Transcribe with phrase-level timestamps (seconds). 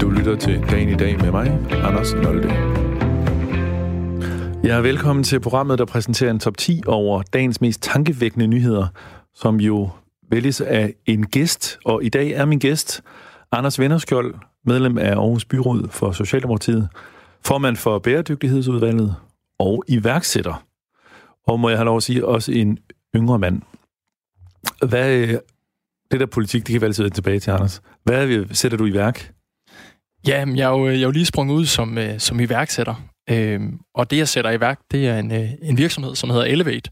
[0.00, 2.48] Du lytter til Dagen i dag med mig, Anders Nolde.
[4.64, 8.86] Jeg er velkommen til programmet, der præsenterer en top 10 over dagens mest tankevækkende nyheder,
[9.34, 9.88] som jo
[10.30, 11.78] vælges af en gæst.
[11.84, 13.02] Og i dag er min gæst
[13.52, 14.34] Anders Vennerskjold,
[14.64, 16.88] medlem af Aarhus Byråd for Socialdemokratiet,
[17.44, 19.14] formand for Bæredygtighedsudvalget
[19.58, 20.64] og iværksætter.
[21.46, 22.78] Og må jeg have lov at sige, også en
[23.16, 23.62] yngre mand.
[24.86, 25.38] Hvad, øh,
[26.10, 27.82] det der politik, det kan vi altid tilbage til, Anders.
[28.04, 29.32] Hvad sætter du i værk?
[30.26, 32.94] Ja, jeg er jo, jeg er jo lige sprunget ud som, øh, som iværksætter.
[33.30, 36.44] Øhm, og det, jeg sætter i værk, det er en, øh, en virksomhed, som hedder
[36.44, 36.90] Elevate,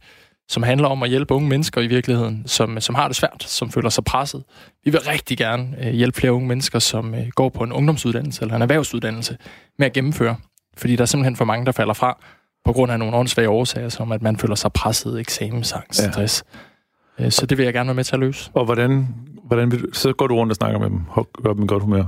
[0.49, 3.71] som handler om at hjælpe unge mennesker i virkeligheden, som, som har det svært, som
[3.71, 4.45] føler sig presset.
[4.85, 8.43] Vi vil rigtig gerne øh, hjælpe flere unge mennesker, som øh, går på en ungdomsuddannelse
[8.43, 9.37] eller en erhvervsuddannelse,
[9.79, 10.37] med at gennemføre.
[10.77, 12.23] Fordi der er simpelthen for mange, der falder fra
[12.65, 16.11] på grund af nogle åndssvage årsager, som at man føler sig presset, eksamensangst, ja.
[16.11, 16.45] stress.
[17.21, 18.51] Øh, så det vil jeg gerne være med til at løse.
[18.55, 19.07] Og hvordan,
[19.45, 21.01] hvordan vil du, så går du rundt og snakker med dem,
[21.43, 22.05] gør dem godt humør?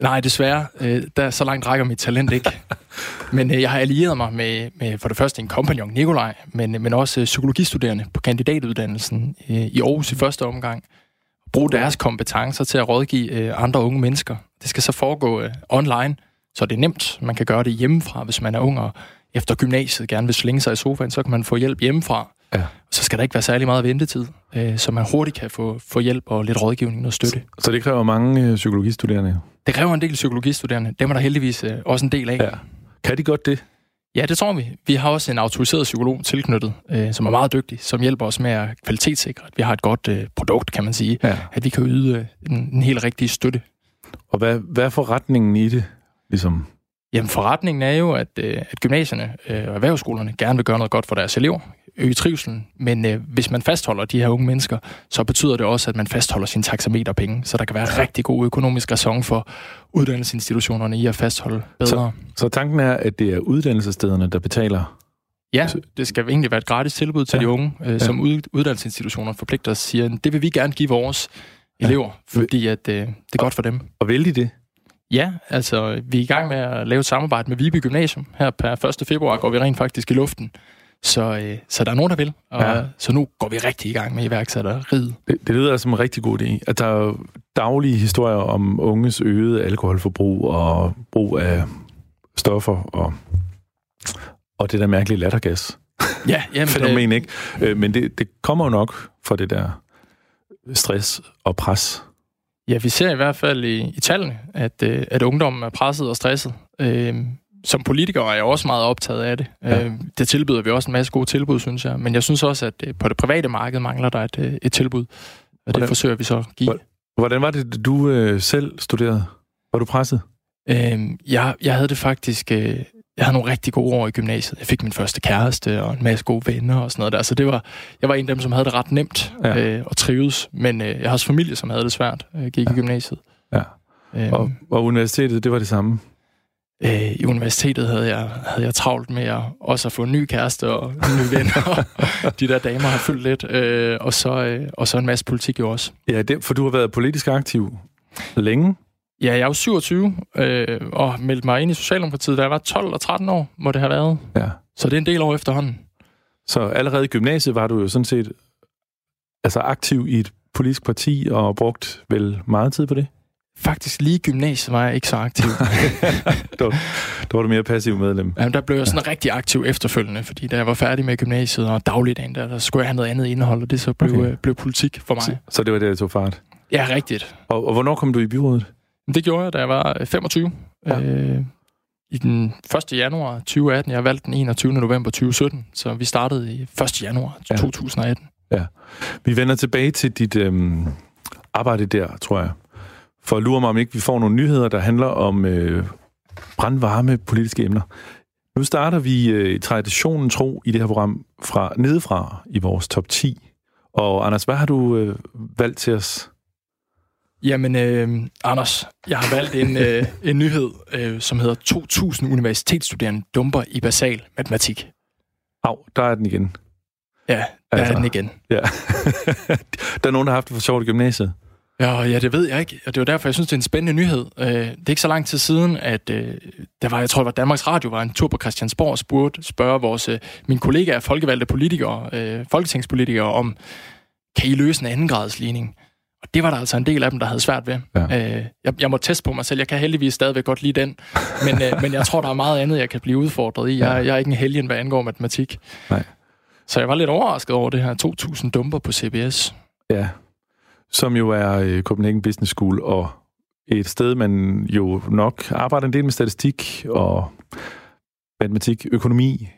[0.00, 0.66] Nej, desværre.
[0.80, 2.50] Øh, der så langt rækker mit talent ikke.
[3.32, 6.82] men øh, jeg har allieret mig med, med for det første en kompagnon, Nikolaj, men,
[6.82, 10.84] men også psykologistuderende på kandidatuddannelsen i Aarhus i første omgang.
[11.52, 14.36] Bruge deres kompetencer til at rådgive andre unge mennesker.
[14.62, 16.16] Det skal så foregå online,
[16.54, 17.18] så det er nemt.
[17.22, 18.90] Man kan gøre det hjemmefra, hvis man er ung og
[19.34, 22.32] efter gymnasiet gerne vil slinge sig i sofaen, så kan man få hjælp hjemmefra.
[22.54, 22.62] Ja.
[22.90, 26.00] Så skal der ikke være særlig meget ventetid, øh, så man hurtigt kan få, få
[26.00, 27.42] hjælp og lidt rådgivning og støtte.
[27.58, 29.40] Så, så det kræver mange øh, psykologistuderende?
[29.66, 30.94] Det kræver en del psykologistuderende.
[30.98, 32.38] Dem er der heldigvis øh, også en del af.
[32.38, 32.50] Ja.
[33.04, 33.64] Kan de godt det?
[34.14, 34.68] Ja, det tror vi.
[34.86, 38.40] Vi har også en autoriseret psykolog tilknyttet, øh, som er meget dygtig, som hjælper os
[38.40, 41.18] med at kvalitetssikre, at vi har et godt øh, produkt, kan man sige.
[41.22, 41.38] Ja.
[41.52, 43.60] At vi kan yde øh, en, en helt rigtig støtte.
[44.28, 45.84] Og hvad, hvad er forretningen i det?
[46.30, 46.66] Ligesom?
[47.12, 50.90] Jamen forretningen er jo, at, øh, at gymnasierne øh, og erhvervsskolerne gerne vil gøre noget
[50.90, 51.58] godt for deres elever,
[51.96, 54.78] øge trivselen, men øh, hvis man fastholder de her unge mennesker,
[55.10, 58.46] så betyder det også, at man fastholder sine taxameterpenge, så der kan være rigtig god
[58.46, 59.48] økonomisk ræson for
[59.92, 61.88] uddannelsesinstitutionerne i at fastholde bedre.
[61.88, 64.96] Så, så tanken er, at det er uddannelsesstederne, der betaler
[65.52, 67.40] Ja, det skal egentlig være et gratis tilbud til ja.
[67.40, 68.40] de unge, øh, som ja.
[68.52, 71.28] uddannelsesinstitutioner forpligter sig siger, det vil vi gerne give vores
[71.80, 72.40] elever, ja.
[72.40, 73.80] fordi at, øh, det er godt for dem.
[73.98, 74.50] Og vil de det?
[75.10, 78.26] Ja, altså vi er i gang med at lave et samarbejde med Viby Gymnasium.
[78.38, 79.06] Her per 1.
[79.08, 80.50] februar går vi rent faktisk i luften.
[81.02, 82.32] Så, øh, så der er nogen, der vil.
[82.50, 82.82] Og, ja.
[82.98, 85.14] Så nu går vi rigtig i gang med iværksætteriet.
[85.28, 86.58] Det, det lyder som en rigtig god idé.
[86.66, 87.14] At der er
[87.56, 91.64] daglige historier om unges øgede alkoholforbrug og brug af
[92.36, 93.14] stoffer og,
[94.58, 95.78] og det der mærkelige lattergas.
[96.28, 97.28] Ja, jamen, Fænomen, ikke?
[97.60, 99.82] Øh, men det, det kommer jo nok for det der
[100.74, 102.02] stress og pres.
[102.70, 106.08] Ja, vi ser i hvert fald i, i tallene, at, øh, at ungdommen er presset
[106.08, 106.54] og stresset.
[106.80, 107.14] Øh,
[107.64, 109.46] som politiker er jeg også meget optaget af det.
[109.62, 109.84] Ja.
[109.84, 112.00] Øh, det tilbyder vi også en masse gode tilbud, synes jeg.
[112.00, 114.72] Men jeg synes også, at øh, på det private marked mangler der et, øh, et
[114.72, 115.00] tilbud.
[115.00, 115.06] Og
[115.64, 116.78] hvordan, det forsøger vi så at give.
[117.16, 119.24] Hvordan var det, du øh, selv studerede?
[119.72, 120.20] Var du presset?
[120.68, 122.52] Øh, jeg, jeg havde det faktisk...
[122.52, 122.76] Øh,
[123.20, 124.58] jeg havde nogle rigtig gode år i gymnasiet.
[124.58, 127.22] Jeg fik min første kæreste og en masse gode venner og sådan noget der.
[127.22, 127.64] Så det var,
[128.00, 129.56] jeg var en af dem, som havde det ret nemt ja.
[129.58, 130.48] øh, og trives.
[130.52, 132.72] Men øh, jeg har også familie, som havde det svært, øh, gik ja.
[132.72, 133.18] i gymnasiet.
[133.52, 133.62] Ja.
[134.14, 135.98] Øhm, og, og universitetet, det var det samme?
[136.84, 140.24] Øh, I universitetet havde jeg, havde jeg travlt med at også at få en ny
[140.24, 141.84] kæreste og nye venner.
[142.40, 143.44] de der damer har fyldt lidt.
[143.50, 145.92] Øh, og, så, øh, og så en masse politik jo også.
[146.08, 147.78] Ja, det, for du har været politisk aktiv
[148.36, 148.74] længe.
[149.22, 152.58] Ja, jeg er jo 27 øh, og meldte mig ind i Socialdemokratiet, da jeg var
[152.58, 154.18] 12 og 13 år, må det have været.
[154.36, 154.48] Ja.
[154.76, 155.78] Så det er en del år efterhånden.
[156.46, 158.32] Så allerede i gymnasiet var du jo sådan set
[159.44, 163.06] altså aktiv i et politisk parti og brugt vel meget tid på det?
[163.58, 165.50] Faktisk lige i gymnasiet var jeg ikke så aktiv.
[166.58, 166.70] der,
[167.30, 168.32] der var du mere passiv medlem.
[168.38, 171.68] Ja, der blev jeg sådan rigtig aktiv efterfølgende, fordi da jeg var færdig med gymnasiet
[171.68, 174.36] og dagligdagen, der, der skulle jeg have noget andet indhold, og det så blev, okay.
[174.42, 175.22] blev politik for mig.
[175.22, 176.42] Så, så det var det, der tog fart?
[176.72, 177.36] Ja, rigtigt.
[177.48, 178.66] Og, og hvornår kom du i byrådet?
[179.14, 180.52] Det gjorde jeg, da jeg var 25.
[180.86, 181.00] Ja.
[181.00, 181.44] Øh,
[182.10, 182.54] I den
[182.92, 182.92] 1.
[182.92, 183.92] januar 2018.
[183.92, 184.72] Jeg valgte den 21.
[184.72, 187.02] november 2017, så vi startede i 1.
[187.02, 187.56] januar ja.
[187.56, 188.26] 2018.
[188.52, 188.66] Ja.
[189.24, 190.86] Vi vender tilbage til dit øhm,
[191.54, 192.50] arbejde der, tror jeg.
[193.22, 195.84] For at lure mig, om ikke vi får nogle nyheder, der handler om øh,
[196.56, 197.80] brandvarme politiske emner.
[198.56, 203.08] Nu starter vi øh, traditionen tro i det her program fra nedefra i vores top
[203.08, 203.48] 10.
[203.94, 205.16] Og Anders, hvad har du øh,
[205.58, 206.30] valgt til os?
[207.42, 208.08] Jamen, øh,
[208.44, 213.80] Anders, jeg har valgt en, øh, en nyhed, øh, som hedder 2.000 universitetsstuderende dumper i
[213.80, 214.88] basal matematik.
[215.64, 216.56] Au, der er den igen.
[217.28, 218.30] Ja, der altså, er den igen.
[218.50, 218.56] Ja.
[220.02, 221.32] der er nogen, der har haft det for sjovt i gymnasiet.
[221.80, 222.80] Ja, ja, det ved jeg ikke.
[222.86, 224.26] Og det var derfor, jeg synes, det er en spændende nyhed.
[224.38, 226.34] Øh, det er ikke så lang tid siden, at øh,
[226.82, 229.42] der var, jeg tror, det var Danmarks Radio, var en tur på Christiansborg og spurgte,
[229.42, 233.56] spørge vores, øh, mine kollegaer, folkevalgte politikere, folketingspolitikere, om,
[234.36, 235.76] kan I løse en anden grads ligning?
[236.22, 237.78] Og det var der altså en del af dem, der havde svært ved.
[237.96, 238.36] Ja.
[238.38, 239.58] Øh, jeg, jeg må teste på mig selv.
[239.58, 240.96] Jeg kan heldigvis stadigvæk godt lide den.
[241.44, 243.78] Men, øh, men jeg tror, der er meget andet, jeg kan blive udfordret i.
[243.78, 243.94] Jeg, ja.
[243.94, 245.58] jeg er ikke en helgen, hvad angår matematik.
[245.90, 246.04] Nej.
[246.66, 247.94] Så jeg var lidt overrasket over det her
[248.44, 249.54] 2.000 dumper på CBS.
[249.90, 250.08] Ja,
[250.90, 253.08] som jo er øh, Copenhagen Business School, og
[253.68, 257.32] et sted, man jo nok arbejder en del med statistik og
[258.40, 259.48] matematik, økonomi.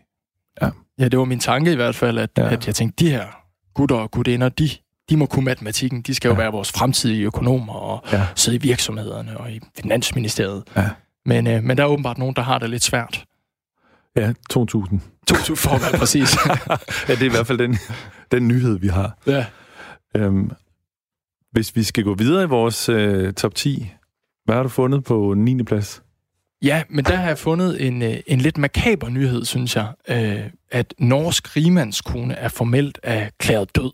[0.63, 2.53] Ja, ja det var min tanke i hvert fald, at, ja.
[2.53, 3.27] at jeg tænkte, de her
[3.75, 4.69] gutter og gutinder, de,
[5.13, 6.03] de må kunne matematikken.
[6.03, 6.41] De skal jo ja.
[6.41, 8.27] være vores fremtidige økonomer og ja.
[8.35, 10.63] sidde i virksomhederne og i Finansministeriet.
[10.77, 10.89] Ja.
[11.27, 13.25] Men, øh, men der er åbenbart nogen, der har det lidt svært.
[14.17, 14.99] Ja, 2.000.
[15.31, 16.37] 2.000 for at være præcis.
[17.09, 17.79] ja, det er i hvert fald den,
[18.33, 19.19] den nyhed, vi har.
[19.27, 19.47] Ja.
[20.17, 20.51] Øhm,
[21.51, 23.93] hvis vi skal gå videre i vores øh, top 10,
[24.45, 25.63] hvad har du fundet på 9.
[25.63, 26.03] plads?
[26.63, 29.93] Ja, men der har jeg fundet en, øh, en lidt makaber nyhed, synes jeg.
[30.09, 33.93] Øh, at norsk rigmandskone er formelt erklæret død.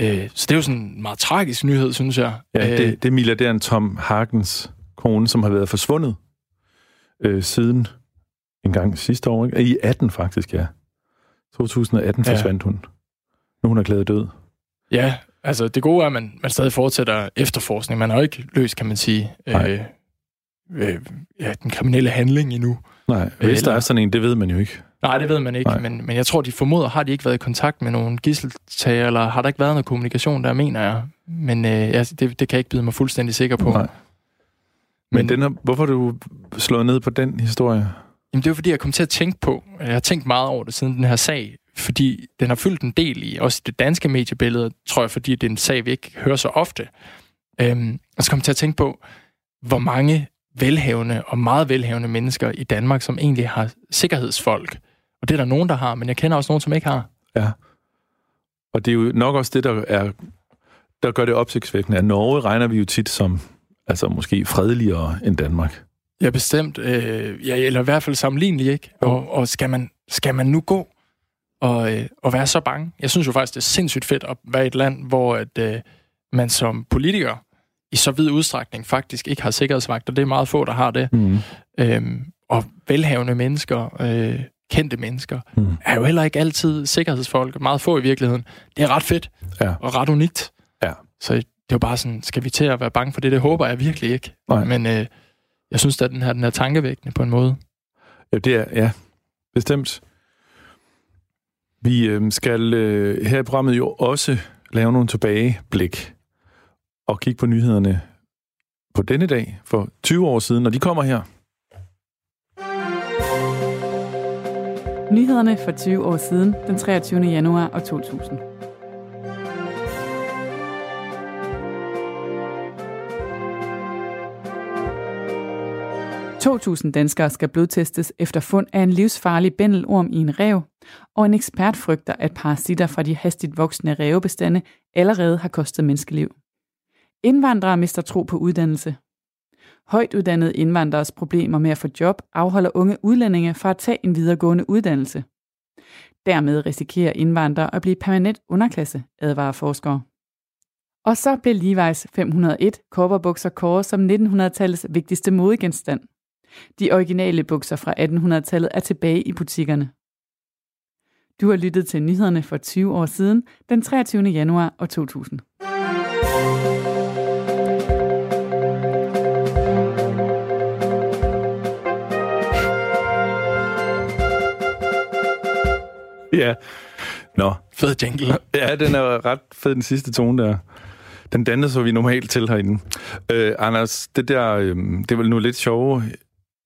[0.00, 2.34] Øh, så det er jo sådan en meget tragisk nyhed, synes jeg.
[2.54, 6.14] Ja, det, øh, det er milliardæren Tom Hagens kone, som har været forsvundet
[7.24, 7.86] øh, siden
[8.64, 9.46] en gang sidste år.
[9.46, 9.62] Ikke?
[9.62, 10.66] I 18 faktisk, ja.
[11.56, 12.32] 2018 ja.
[12.32, 12.84] forsvandt hun.
[13.62, 14.26] Nu hun er erklæret død.
[14.92, 17.98] Ja, altså det gode er, at man, man stadig fortsætter efterforskning.
[17.98, 19.80] Man har jo ikke løst, kan man sige, øh,
[20.74, 21.00] øh,
[21.40, 22.78] ja, den kriminelle handling endnu.
[23.08, 23.70] Nej, hvis Eller...
[23.70, 24.82] der er sådan en, det ved man jo ikke.
[25.02, 27.34] Nej, det ved man ikke, men, men jeg tror, de formoder, har de ikke været
[27.34, 31.02] i kontakt med nogen gisseltager, eller har der ikke været noget kommunikation, der mener jeg.
[31.26, 33.70] Men øh, ja, det, det kan jeg ikke byde mig fuldstændig sikker på.
[33.70, 33.80] Nej.
[33.82, 33.88] Men,
[35.12, 36.14] men den har, hvorfor du
[36.58, 37.88] slået ned på den historie?
[38.32, 40.64] Jamen, det er fordi, jeg kom til at tænke på, jeg har tænkt meget over
[40.64, 43.78] det siden den her sag, fordi den har fyldt en del i, også i det
[43.78, 46.88] danske mediebillede, tror jeg, fordi det er en sag, vi ikke hører så ofte.
[47.60, 48.98] Øhm, og så kom jeg til at tænke på,
[49.62, 54.78] hvor mange velhavende og meget velhavende mennesker i Danmark, som egentlig har sikkerhedsfolk.
[55.22, 57.08] Og det er der nogen, der har, men jeg kender også nogen, som ikke har.
[57.36, 57.50] Ja.
[58.74, 60.12] Og det er jo nok også det, der, er,
[61.02, 61.98] der gør det opsigtsvækkende.
[61.98, 63.40] At Norge regner vi jo tit som
[63.86, 65.84] altså måske fredeligere end Danmark.
[66.20, 66.78] Ja, bestemt.
[66.78, 68.90] Øh, ja, eller i hvert fald sammenlignelig, ikke?
[69.00, 70.88] Og, og skal, man, skal man nu gå
[71.60, 72.92] og, øh, og være så bange?
[73.00, 75.58] Jeg synes jo faktisk, det er sindssygt fedt at være i et land, hvor at,
[75.58, 75.80] øh,
[76.32, 77.44] man som politiker
[77.92, 80.12] i så vid udstrækning faktisk ikke har sikkerhedsvagter.
[80.12, 81.12] Det er meget få, der har det.
[81.12, 81.38] Mm.
[81.80, 84.40] Øhm, og velhavende mennesker, øh,
[84.70, 85.76] kendte mennesker, mm.
[85.84, 87.60] er jo heller ikke altid sikkerhedsfolk.
[87.60, 88.44] Meget få i virkeligheden.
[88.76, 89.30] Det er ret fedt
[89.60, 89.74] ja.
[89.80, 90.52] og ret unikt.
[90.82, 90.92] Ja.
[91.20, 93.32] Så det er jo bare sådan, skal vi til at være bange for det?
[93.32, 94.34] Det håber jeg virkelig ikke.
[94.48, 94.64] Nej.
[94.64, 95.06] Men øh,
[95.70, 97.56] jeg synes, at den her, den er tankevækkende på en måde.
[98.32, 98.90] Ja, det er, ja,
[99.54, 100.00] bestemt.
[101.82, 104.38] Vi øh, skal øh, her i programmet jo også
[104.72, 106.12] lave nogle tilbageblik
[107.06, 108.00] og kigge på nyhederne
[108.94, 111.22] på denne dag for 20 år siden, og de kommer her.
[115.12, 117.20] Nyhederne for 20 år siden, den 23.
[117.20, 118.38] januar 2000.
[126.40, 130.60] 2.000 danskere skal blodtestes efter fund af en livsfarlig bændelorm i en rev,
[131.16, 134.62] og en ekspert frygter, at parasitter fra de hastigt voksende revebestande
[134.94, 136.34] allerede har kostet menneskeliv.
[137.22, 138.96] Indvandrere mister tro på uddannelse.
[139.90, 144.14] Højt uddannede indvandreres problemer med at få job afholder unge udlændinge fra at tage en
[144.14, 145.24] videregående uddannelse.
[146.26, 150.02] Dermed risikerer indvandrere at blive permanent underklasse, advarer forskere.
[151.04, 156.00] Og så blev Levi's 501 korperbukser kåret som 1900-tallets vigtigste modegenstand.
[156.78, 159.90] De originale bukser fra 1800-tallet er tilbage i butikkerne.
[161.40, 164.22] Du har lyttet til nyhederne for 20 år siden, den 23.
[164.22, 165.40] januar 2000.
[176.32, 176.54] Ja.
[177.36, 177.54] Nå.
[177.72, 178.38] Fed jingle.
[178.54, 180.56] Ja, den er ret fed, den sidste tone der.
[181.32, 182.82] Den dannede så vi normalt til herinde.
[183.32, 186.02] Øh, Anders, det der, øh, det er vel nu lidt sjovt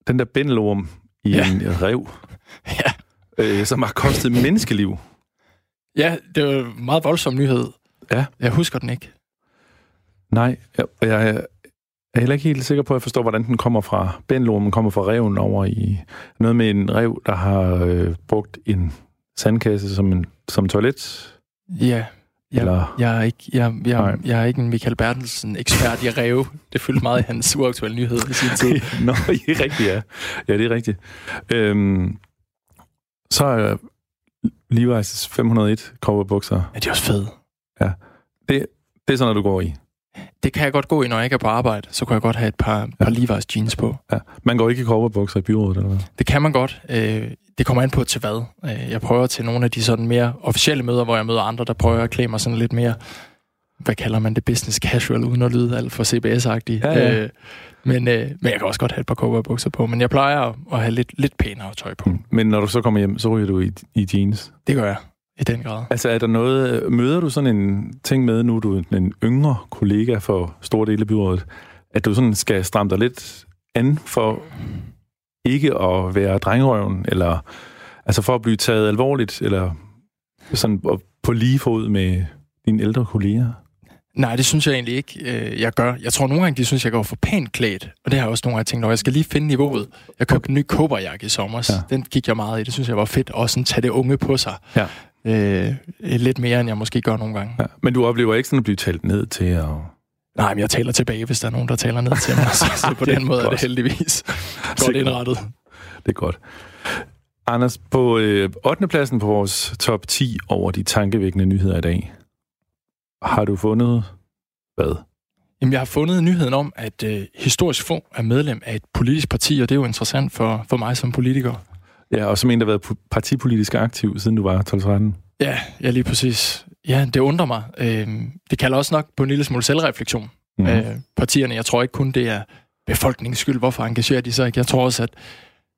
[0.06, 0.88] den der bændelorm
[1.25, 1.50] i ja.
[1.50, 2.09] en rev,
[2.80, 2.92] ja.
[3.38, 4.99] øh, som har kostet menneskeliv.
[5.97, 7.66] Ja, det var en meget voldsom nyhed.
[8.12, 8.25] Ja.
[8.40, 9.12] Jeg husker den ikke.
[10.33, 11.28] Nej, jeg, jeg
[12.14, 14.23] er heller ikke helt sikker på, at jeg forstår, hvordan den kommer fra.
[14.28, 15.99] Bændelormen kommer fra reven over i
[16.40, 18.92] noget med en rev, der har øh, brugt en
[19.36, 21.34] sandkasse som, en, som toilet.
[21.80, 22.04] Ja,
[22.54, 22.94] jeg, Eller...
[22.98, 26.46] jeg, er ikke, jeg, jeg, jeg er ikke en Michael Bertelsen ekspert i Reve.
[26.72, 28.80] Det fyldte meget i hans uaktuelle nyhed i sin tid.
[29.06, 30.02] Nå, det er rigtigt, ja.
[30.48, 30.98] Ja, det er rigtigt.
[31.52, 32.18] Øhm,
[33.30, 33.76] så er
[34.72, 36.70] Levi's 501 coverbukser.
[36.74, 37.26] Ja, de er også fede.
[37.80, 37.92] Ja.
[38.48, 38.66] Det,
[39.08, 39.74] det er sådan noget, du går i.
[40.42, 41.88] Det kan jeg godt gå i, når jeg ikke er på arbejde.
[41.90, 43.04] Så kunne jeg godt have et par, ja.
[43.04, 43.97] par Levi's jeans på.
[44.12, 44.18] Ja.
[44.42, 45.99] Man går ikke i coverbukser i byrådet, eller hvad?
[46.18, 46.83] Det kan man godt.
[46.88, 48.42] Øh, det kommer an på til hvad.
[48.64, 51.64] Øh, jeg prøver til nogle af de sådan mere officielle møder, hvor jeg møder andre,
[51.64, 52.94] der prøver at klæde mig sådan lidt mere
[53.78, 56.80] hvad kalder man det, business casual, uden at lyde alt for CBS-agtig.
[56.85, 57.23] Ja, ja.
[57.23, 57.28] Øh,
[57.85, 60.40] men, øh, men jeg kan også godt have et par cowboybukser på, men jeg plejer
[60.40, 62.09] at, at have lidt, lidt pænere tøj på.
[62.09, 62.18] Mm.
[62.30, 64.52] Men når du så kommer hjem, så ryger du i, i jeans.
[64.66, 64.97] Det gør jeg,
[65.40, 65.84] i den grad.
[65.90, 69.56] Altså er der noget, møder du sådan en ting med, nu er du en yngre
[69.70, 71.46] kollega for store dele af byrådet,
[71.90, 74.42] at du sådan skal stramme dig lidt an for
[75.44, 77.38] ikke at være drengerøven, eller
[78.06, 79.70] altså for at blive taget alvorligt, eller
[80.52, 80.82] sådan
[81.22, 82.24] på lige fod med
[82.66, 83.52] dine ældre kolleger?
[84.16, 85.94] Nej, det synes jeg egentlig ikke, øh, jeg gør.
[86.02, 87.90] Jeg tror nogle gange, de synes, jeg går for pænt klædt.
[88.04, 88.90] Og det har jeg også nogle gange tænkt over.
[88.92, 89.88] Jeg skal lige finde niveauet.
[90.18, 91.70] Jeg købte en ny kobberjakke i sommer.
[91.90, 91.96] Ja.
[91.96, 92.64] Den gik jeg meget i.
[92.64, 93.30] Det synes jeg var fedt.
[93.30, 94.54] Og sådan tage det unge på sig.
[94.76, 94.86] Ja.
[95.26, 97.54] Øh, lidt mere, end jeg måske gør nogle gange.
[97.58, 97.64] Ja.
[97.82, 99.68] Men du oplever ikke sådan at blive talt ned til at...
[100.36, 102.46] Nej, men jeg taler tilbage, hvis der er nogen, der taler ned til mig.
[102.60, 103.46] Så, så på den måde godt.
[103.46, 104.22] er det heldigvis
[104.84, 105.38] godt indrettet.
[105.96, 106.38] Det er godt.
[107.46, 108.88] Anders, på øh, 8.
[108.88, 112.12] pladsen på vores top 10 over de tankevækkende nyheder i dag,
[113.22, 114.04] har du fundet
[114.76, 114.96] hvad?
[115.60, 119.28] Jamen, jeg har fundet nyheden om, at øh, historisk få er medlem af et politisk
[119.28, 121.54] parti, og det er jo interessant for, for mig som politiker.
[122.12, 125.20] Ja, og som en, der har været partipolitisk aktiv, siden du var 12-13.
[125.40, 126.66] Ja, ja, lige præcis.
[126.88, 127.62] Ja, det undrer mig.
[127.78, 128.08] Øh,
[128.50, 130.30] det kalder også nok på en lille smule selvreflektion.
[130.58, 130.66] Mm.
[130.66, 130.84] Øh,
[131.16, 132.42] partierne, jeg tror ikke kun, det er
[132.87, 134.58] befolkningens skyld, hvorfor engagerer de sig ikke.
[134.58, 135.11] Jeg tror også, at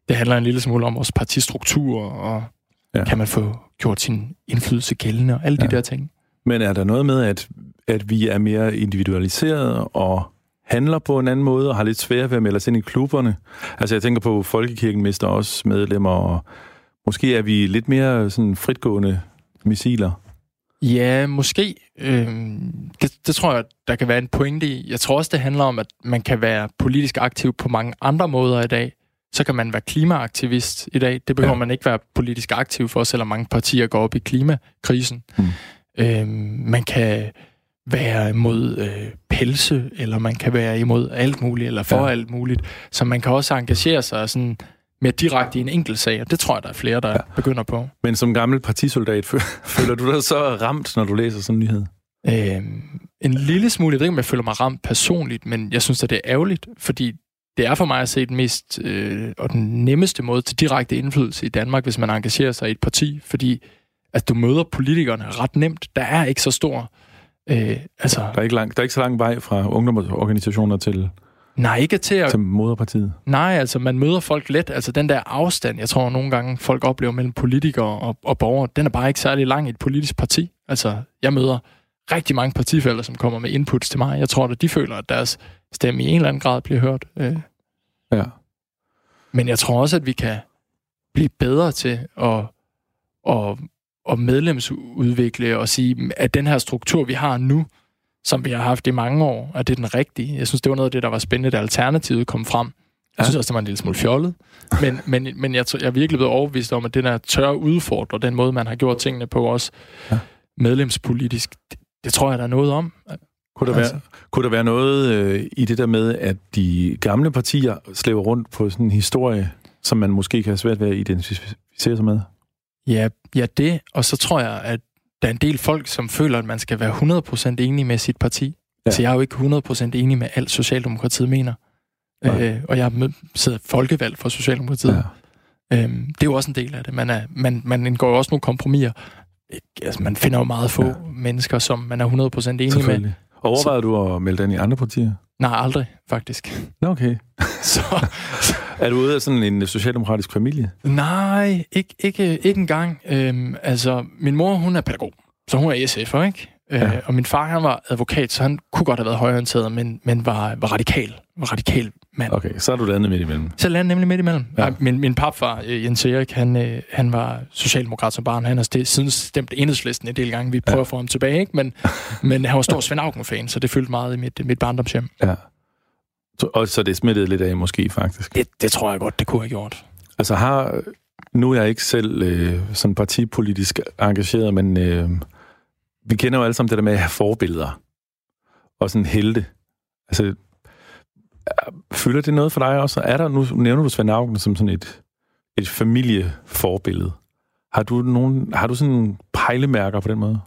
[0.09, 2.45] det handler en lille smule om vores partistruktur, og
[2.95, 3.05] ja.
[3.05, 5.67] kan man få gjort sin indflydelse gældende, og alle ja.
[5.67, 6.11] de der ting.
[6.47, 7.49] Men er der noget med, at,
[7.89, 10.33] at vi er mere individualiseret og
[10.67, 12.81] handler på en anden måde, og har lidt svært ved at melde os ind i
[12.81, 13.37] klubberne?
[13.79, 16.45] Altså jeg tænker på, at Folkekirken mister også medlemmer, og
[17.07, 19.21] måske er vi lidt mere sådan fritgående
[19.65, 20.11] missiler.
[20.83, 21.75] Ja, måske.
[21.99, 24.91] Øhm, det, det tror jeg, der kan være en pointe i.
[24.91, 28.29] Jeg tror også, det handler om, at man kan være politisk aktiv på mange andre
[28.29, 28.93] måder i dag.
[29.33, 31.21] Så kan man være klimaaktivist i dag.
[31.29, 31.59] Det behøver ja.
[31.59, 35.23] man ikke være politisk aktiv for, selvom mange partier går op i klimakrisen.
[35.39, 35.45] Mm.
[35.99, 36.29] Øh,
[36.67, 37.33] man kan
[37.87, 42.11] være imod øh, pelse, eller man kan være imod alt muligt, eller for ja.
[42.11, 42.61] alt muligt.
[42.91, 44.57] Så man kan også engagere sig sådan
[45.01, 47.17] mere direkte i en enkelt sag, og det tror jeg, der er flere, der ja.
[47.37, 47.89] begynder på.
[48.03, 49.25] Men som gammel partisoldat,
[49.77, 51.85] føler du dig så ramt, når du læser sådan en nyhed?
[52.29, 52.83] Øhm,
[53.21, 53.95] en lille smule.
[53.95, 56.31] Jeg ved ikke, om jeg føler mig ramt personligt, men jeg synes, at det er
[56.33, 57.13] ærgerligt, fordi
[57.57, 60.97] det er for mig at se den mest øh, og den nemmeste måde til direkte
[60.97, 63.63] indflydelse i Danmark, hvis man engagerer sig i et parti, fordi
[64.13, 65.89] at du møder politikerne ret nemt.
[65.97, 66.93] Der er ikke så stor...
[67.51, 71.11] Øh, altså, der, er ikke lang, der er ikke så lang vej fra ungdomsorganisationer til...
[71.57, 72.31] Nej, ikke til at...
[72.31, 73.13] Til moderpartiet.
[73.27, 74.71] Nej, altså man møder folk let.
[74.71, 78.69] Altså den der afstand, jeg tror nogle gange folk oplever mellem politikere og, og borgere,
[78.77, 80.53] den er bare ikke særlig lang i et politisk parti.
[80.69, 81.59] Altså jeg møder
[82.13, 84.19] rigtig mange partifælder, som kommer med inputs til mig.
[84.19, 85.39] Jeg tror, at de føler, at deres
[85.73, 87.05] stemme i en eller anden grad bliver hørt.
[87.17, 87.37] Øh.
[88.13, 88.25] Ja.
[89.33, 90.39] Men jeg tror også, at vi kan
[91.15, 92.45] blive bedre til at,
[93.29, 93.59] at
[94.11, 97.67] at medlemsudvikle og sige, at den her struktur, vi har nu,
[98.25, 100.39] som vi har haft i mange år, er det den rigtige?
[100.39, 102.73] Jeg synes, det var noget af det, der var spændende, da Alternativet kom frem.
[103.19, 104.35] Jeg synes også, det var en lille smule fjollet.
[104.81, 108.19] Men, men, men jeg, jeg er virkelig blevet overbevist om, at den er tør udfordre
[108.19, 109.71] den måde, man har gjort tingene på også
[110.11, 110.19] ja.
[110.59, 111.55] medlemspolitisk.
[111.71, 112.93] Det, det tror jeg, der er noget om.
[113.57, 113.93] Kunne der, altså.
[113.93, 118.23] være, kunne der være noget øh, i det der med, at de gamle partier slæver
[118.23, 122.05] rundt på sådan en historie, som man måske kan have svært ved at identificere sig
[122.05, 122.21] med?
[122.87, 123.81] Ja, ja, det.
[123.95, 124.81] Og så tror jeg, at
[125.23, 128.17] der er en del folk, som føler, at man skal være 100% enig med sit
[128.17, 128.57] parti.
[128.87, 128.91] Ja.
[128.91, 131.55] Så jeg er jo ikke 100% enig med alt, Socialdemokratiet mener.
[132.25, 132.93] Øh, og jeg
[133.35, 135.05] sidder folkevalgt for Socialdemokratiet.
[135.71, 135.83] Ja.
[135.83, 136.95] Øhm, det er jo også en del af det.
[136.95, 138.93] Man, er, man, man indgår jo også nogle kompromiser.
[139.83, 140.93] Altså, man finder jo meget få ja.
[141.15, 143.13] mennesker, som man er 100% enig med.
[143.43, 145.13] Overvejede du at melde den i andre partier?
[145.41, 146.63] Nej, aldrig, faktisk.
[146.83, 147.17] Okay.
[147.63, 147.81] så,
[148.79, 150.71] er du ude af sådan en socialdemokratisk familie?
[150.85, 153.01] Nej, ikke, ikke, ikke engang.
[153.09, 155.13] Øhm, altså, min mor, hun er pædagog,
[155.49, 156.56] så hun er SF'er, ikke?
[156.71, 156.85] Ja.
[156.87, 160.01] Øh, og min far, han var advokat, så han kunne godt have været højorienteret, men,
[160.05, 161.15] men var, var radikal.
[161.37, 162.33] Var radikal mand.
[162.33, 163.51] Okay, så er du landet midt imellem.
[163.57, 164.45] Så landet nemlig midt imellem.
[164.59, 164.71] Ja.
[164.79, 168.45] Min, min papfar, øh, Jens Erik, han, øh, han var socialdemokrat som barn.
[168.45, 170.53] Han har st- siden stemt enhedslisten en del gange.
[170.53, 170.81] Vi prøver ja.
[170.81, 171.53] at få ham tilbage, ikke?
[171.55, 171.73] Men,
[172.23, 175.09] men han var stor Svend Augen-fan, så det fyldte meget i mit, mit barndomshjem.
[175.23, 175.35] Ja.
[176.55, 178.35] Og så det smittede lidt af måske, faktisk.
[178.35, 179.85] Det, det tror jeg godt, det kunne have gjort.
[180.19, 180.81] Altså har...
[181.33, 185.11] Nu er jeg ikke selv øh, sådan partipolitisk engageret, men øh,
[186.07, 187.81] vi kender jo alle sammen det der med at have forbilleder.
[188.81, 189.47] Og sådan helte.
[190.09, 190.35] Altså, øh,
[191.93, 193.01] fylder det noget for dig også?
[193.01, 195.03] Er der, nu nævner du Svend Augen som sådan et,
[195.59, 197.13] et familieforbillede.
[197.73, 200.41] Har du, nogen, har du sådan pejlemærker på den måde?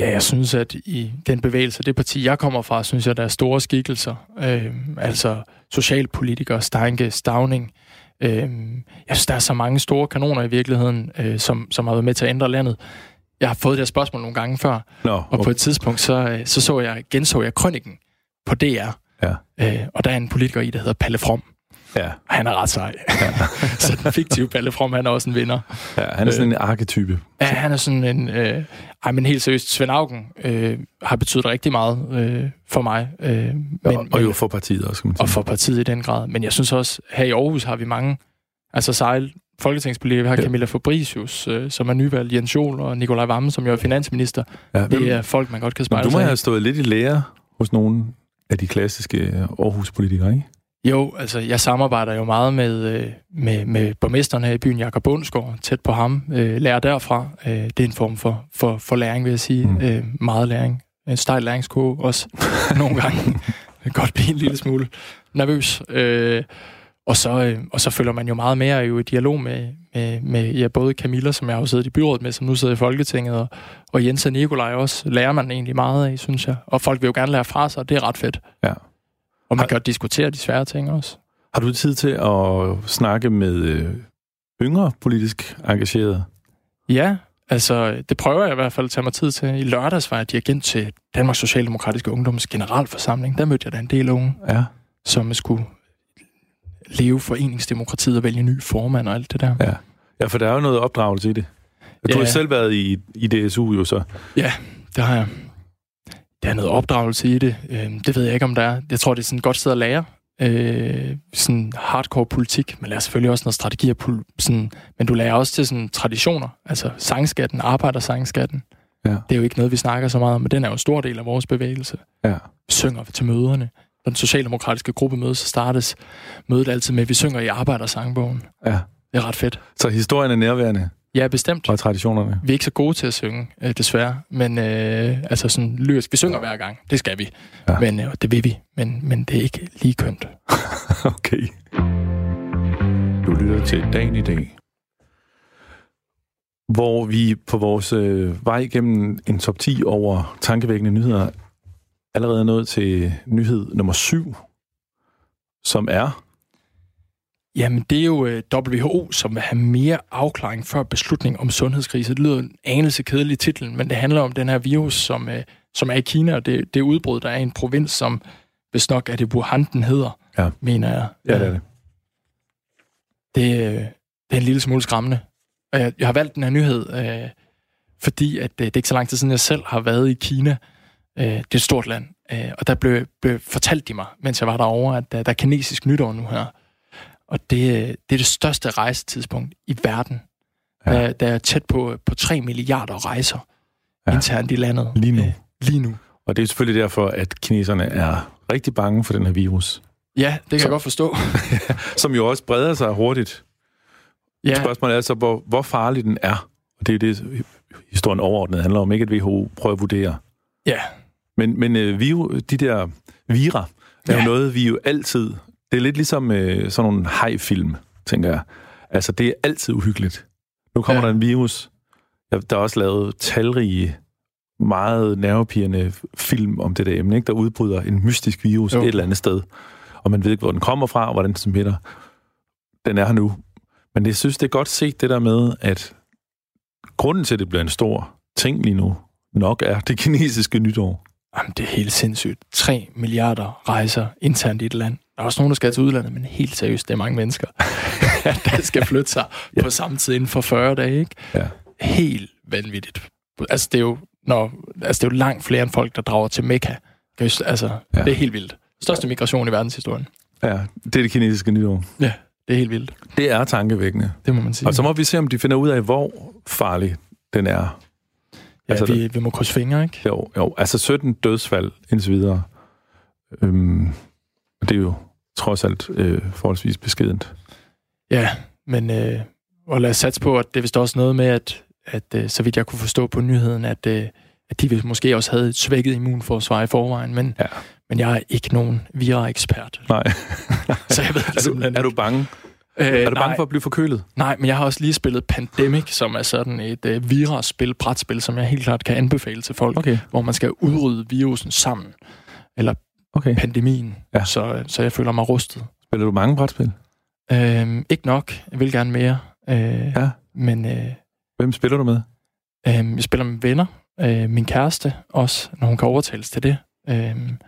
[0.00, 3.22] Ja, jeg synes, at i den bevægelse, det parti, jeg kommer fra, synes jeg, der
[3.22, 4.14] er store skikkelser.
[4.38, 7.72] Øh, altså socialpolitikere, Steinke, Stavning.
[8.22, 8.48] Øh,
[9.08, 12.04] jeg synes, der er så mange store kanoner i virkeligheden, øh, som, som har været
[12.04, 12.76] med til at ændre landet
[13.40, 15.50] jeg har fået det her spørgsmål nogle gange før, Nå, og på okay.
[15.50, 17.92] et tidspunkt, så, øh, så, så jeg, genså jeg krønningen
[18.46, 18.90] på DR.
[19.22, 19.34] Ja.
[19.60, 21.42] Øh, og der er en politiker i, der hedder Palle From.
[21.96, 22.94] Ja, Og han er ret sej.
[23.20, 23.32] Ja.
[23.78, 25.60] så den fiktive Palle From, han er også en vinder.
[25.96, 27.20] ja, han er sådan en arketype.
[27.40, 28.28] Ja, han er sådan en...
[28.28, 28.64] Øh,
[29.04, 33.08] ej, men helt seriøst, Svend Augen øh, har betydet rigtig meget øh, for mig.
[33.20, 35.24] Øh, men, Men, og, og jo for partiet også, kan man sige.
[35.24, 36.26] og for partiet i den grad.
[36.26, 38.18] Men jeg synes også, her i Aarhus har vi mange
[38.74, 40.22] altså sejl folketingspolitikere.
[40.22, 40.42] Vi har Ja.
[40.42, 44.44] Camilla Fabricius, øh, som er nyvalgt, Jens Jol og Nikolaj Vammen, som jo er finansminister.
[44.74, 46.76] ja, hvem- Det er folk, man godt kan spejle du må sig have stået lidt
[46.76, 47.22] i lære
[47.58, 48.04] hos nogle
[48.50, 50.44] af de klassiske øh, Aarhus-politikere, ikke?
[50.84, 55.02] Jo, altså jeg samarbejder jo meget med, øh, med, med borgmesteren her i byen, Jakob
[55.02, 56.22] Bundsgaard, tæt på ham.
[56.32, 57.28] Øh, lærer derfra.
[57.46, 59.66] Øh, det er en form for, for, for læring, vil jeg sige.
[59.66, 59.76] Mm.
[59.80, 60.82] Øh, meget læring.
[61.08, 62.28] En stejl læringskurve også
[62.78, 63.18] nogle gange.
[63.24, 64.88] Det kan godt blive en lille smule
[65.32, 65.82] nervøs.
[65.88, 66.42] Øh,
[67.08, 70.20] og, så, øh, og så følger man jo meget mere jo i dialog med, med,
[70.20, 72.76] med ja, både Camilla, som jeg har siddet i byrådet med, som nu sidder i
[72.76, 73.46] Folketinget, og,
[73.92, 76.56] og Jens og Nikolaj også, lærer man egentlig meget af, synes jeg.
[76.66, 78.40] Og folk vil jo gerne lære fra sig, og det er ret fedt.
[78.64, 78.72] Ja.
[79.50, 81.16] Og man Har- kan jo diskutere de svære ting også.
[81.54, 83.94] Har du tid til at snakke med øh,
[84.62, 86.24] yngre politisk engagerede?
[86.88, 87.16] Ja,
[87.50, 89.48] altså det prøver jeg i hvert fald at tage mig tid til.
[89.48, 93.38] I lørdags var jeg dirigent til Danmarks Socialdemokratiske Ungdoms Generalforsamling.
[93.38, 94.64] Der mødte jeg da en del unge, Ja.
[95.06, 95.64] som skulle
[96.90, 99.54] leve foreningsdemokratiet og vælge ny formand og alt det der.
[99.60, 99.72] Ja.
[100.20, 101.44] Ja, for der er jo noget opdragelse i det.
[101.82, 102.18] Du Ja.
[102.18, 104.02] har selv været i, i DSU jo så.
[104.96, 105.26] Det har jeg.
[106.42, 107.56] Der er noget opdragelse i det.
[107.70, 108.80] Øh, det ved jeg ikke, om der er.
[108.90, 110.04] Jeg tror, det er sådan et godt sted at lære.
[110.40, 112.76] Øh, sådan hardcore politik.
[112.82, 113.92] Man lærer selvfølgelig også noget strategi.
[114.38, 116.48] sådan, men du lærer også til sådan traditioner.
[116.64, 118.62] Altså sangskatten, arbejdersangskatten.
[119.06, 119.10] Ja.
[119.10, 120.78] Det er jo ikke noget, vi snakker så meget om, men den er jo en
[120.78, 121.96] stor del af vores bevægelse.
[122.24, 122.32] Ja.
[122.68, 123.68] Vi synger til møderne.
[124.08, 125.96] Når den socialdemokratiske gruppe mødes, så startes
[126.48, 128.42] mødet altid med, at vi synger i arbejdersangbogen.
[128.66, 128.78] ja.
[129.12, 129.60] Det er ret fedt.
[129.80, 131.68] Så historien er nærværende, Ja, bestemt.
[131.68, 132.40] og traditionerne.
[132.44, 134.20] Vi er ikke så gode til at synge, øh, desværre.
[134.30, 136.12] Men øh, altså sådan lyrisk.
[136.12, 136.78] Vi synger hver gang.
[136.90, 137.28] Det skal vi.
[137.68, 137.78] Ja.
[137.78, 138.58] Men øh, det vil vi.
[138.76, 140.28] Men, men det er ikke lige kønt.
[141.16, 141.48] Okay.
[143.26, 144.56] Du lytter til dagen i dag,
[146.74, 151.30] hvor vi på vores øh, vej gennem en top 10 over tankevækkende nyheder
[152.18, 154.34] allerede er nået til nyhed nummer 7,
[155.64, 156.24] som er...
[157.56, 162.14] Jamen, det er jo øh, WHO, som vil have mere afklaring før beslutning om sundhedskrise.
[162.14, 165.44] Det lyder en anelse kedelig titel, men det handler om den her virus, som, øh,
[165.74, 168.22] som er i Kina, og det, det udbrud, der er i en provins, som
[168.70, 170.50] hvis nok er det Wuhan, den hedder, Ja.
[170.60, 171.08] mener jeg.
[171.28, 171.60] Ja, det er det.
[173.34, 173.74] det, øh,
[174.30, 175.20] det er en lille smule skræmmende.
[175.72, 177.30] Og jeg, jeg har valgt den her nyhed, øh,
[178.02, 180.56] fordi at, det er ikke så lang tid siden, jeg selv har været i Kina.
[181.18, 182.04] Øh, det er et stort land.
[182.32, 185.30] Øh, og der blev, blev fortalt de mig, mens jeg var derovre, at der, der
[185.30, 186.44] er kinesisk nytår nu her.
[187.28, 190.20] Og det, øh, det er det største rejsetidspunkt i verden.
[190.86, 190.92] Ja.
[190.92, 193.46] Der, der er tæt på, på 3 milliarder rejser
[194.06, 194.14] Ja.
[194.14, 194.92] internt i landet.
[194.96, 195.22] Lige nu.
[195.22, 195.96] Øh, lige nu.
[196.26, 199.82] Og det er selvfølgelig derfor, at kineserne er rigtig bange for den her virus,
[200.16, 201.16] Ja, det kan Så- jeg godt forstå.
[202.02, 203.44] som jo også breder sig hurtigt.
[204.44, 206.48] Ja, Spørgsmålet er så, hvor, hvor farlig den er.
[206.80, 207.44] Og det er det,
[207.90, 210.16] historien overordnet handler om, ikke at WHO prøver at vurdere.
[210.66, 210.78] ja,
[211.38, 212.14] Men, men øh, vi,
[212.50, 212.88] de der
[213.28, 213.64] vira
[214.08, 214.18] er ja.
[214.18, 215.30] Jo noget, vi jo altid...
[215.72, 218.40] Det er lidt ligesom øh, sådan nogle hajfilm, tænker jeg.
[218.90, 220.26] Altså, det er altid uhyggeligt.
[220.74, 221.06] Nu kommer ja.
[221.08, 221.70] Der en virus.
[222.32, 223.96] Der er også lavet talrige,
[224.60, 227.26] meget nervepirrende film om det der emne, ikke?
[227.26, 228.82] der udbryder en mystisk virus Jo.
[228.82, 229.40] et eller andet sted.
[230.04, 231.74] Og man ved ikke, hvor den kommer fra, og hvordan den smitter.
[232.84, 233.32] Den er her nu.
[233.94, 235.94] Men jeg synes, det er godt set det der med, at
[236.96, 238.96] grunden til, at det bliver en stor ting lige nu,
[239.34, 241.07] nok er det kinesiske nytår.
[241.36, 242.38] Jamen, det er helt sindssygt.
[242.52, 244.96] 3 milliarder rejser internt i et land.
[245.16, 247.46] Der er også nogen, der skal til udlandet, men helt seriøst, det er mange mennesker,
[248.50, 249.24] der skal flytte sig
[249.56, 249.62] Ja.
[249.62, 250.98] på samme tid inden for 40 dage.
[251.00, 251.14] Ikke?
[251.34, 251.46] Ja.
[251.80, 253.08] Helt vanvittigt.
[253.50, 256.28] Altså, det er jo, når, altså, det er jo langt flere end folk, der drager
[256.28, 256.74] til Mekka.
[257.20, 258.02] Altså, ja.
[258.04, 258.56] det er helt vildt.
[258.82, 260.08] Største migration i verdenshistorien.
[260.42, 261.84] Ja, det er det kinesiske nytår.
[262.00, 262.12] Ja,
[262.48, 262.92] det er helt vildt.
[263.16, 264.12] Det er tankevækkende.
[264.26, 264.68] Det må man sige.
[264.68, 266.96] Og så må vi se, om de finder ud af, hvor farlig
[267.34, 267.80] den er.
[268.68, 270.00] Ja, altså, vi, vi må krydse fingre, ikke?
[270.06, 270.54] Jo, jo.
[270.58, 272.42] Altså 17 dødsfald indtil videre.
[273.42, 273.88] Øhm,
[274.62, 274.94] det er jo
[275.36, 277.34] trods alt øh, forholdsvis beskedent.
[278.10, 278.28] Ja,
[278.66, 279.20] men øh,
[279.66, 282.28] og lad os satse på, at det er vist også noget med, at, at øh,
[282.28, 284.04] så vidt jeg kunne forstå på nyheden, at, øh,
[284.50, 287.46] at de måske også havde et svækket immunforsvar i forvejen, men, Ja.
[287.88, 290.02] men jeg er ikke nogen vira-ekspert, Nej.
[290.90, 292.26] så jeg ved det er, du, er du bange?
[292.80, 294.04] Øh, Er du bange nej, for at blive forkølet?
[294.16, 298.20] Nej, men jeg har også lige spillet Pandemic, som er sådan et øh, vira-spil, brætspil,
[298.20, 299.98] som jeg helt klart kan anbefale til folk, Okay.
[300.10, 301.94] hvor man skal udrydde virusen sammen,
[302.56, 302.74] eller
[303.12, 303.36] okay.
[303.36, 304.24] pandemien, Ja.
[304.24, 305.64] så, så jeg føler mig rustet.
[305.84, 306.72] Spiller du mange brætspil?
[307.32, 309.56] Øh, ikke nok, jeg vil gerne mere, øh,
[309.96, 310.10] Ja.
[310.34, 310.64] men...
[310.64, 310.92] Øh,
[311.38, 312.00] Hvem spiller du med?
[312.68, 313.66] Øhm, jeg spiller med venner.
[314.00, 316.56] Øh, min kæreste også, når hun kan overtales til det.
[316.88, 317.38] Øhm,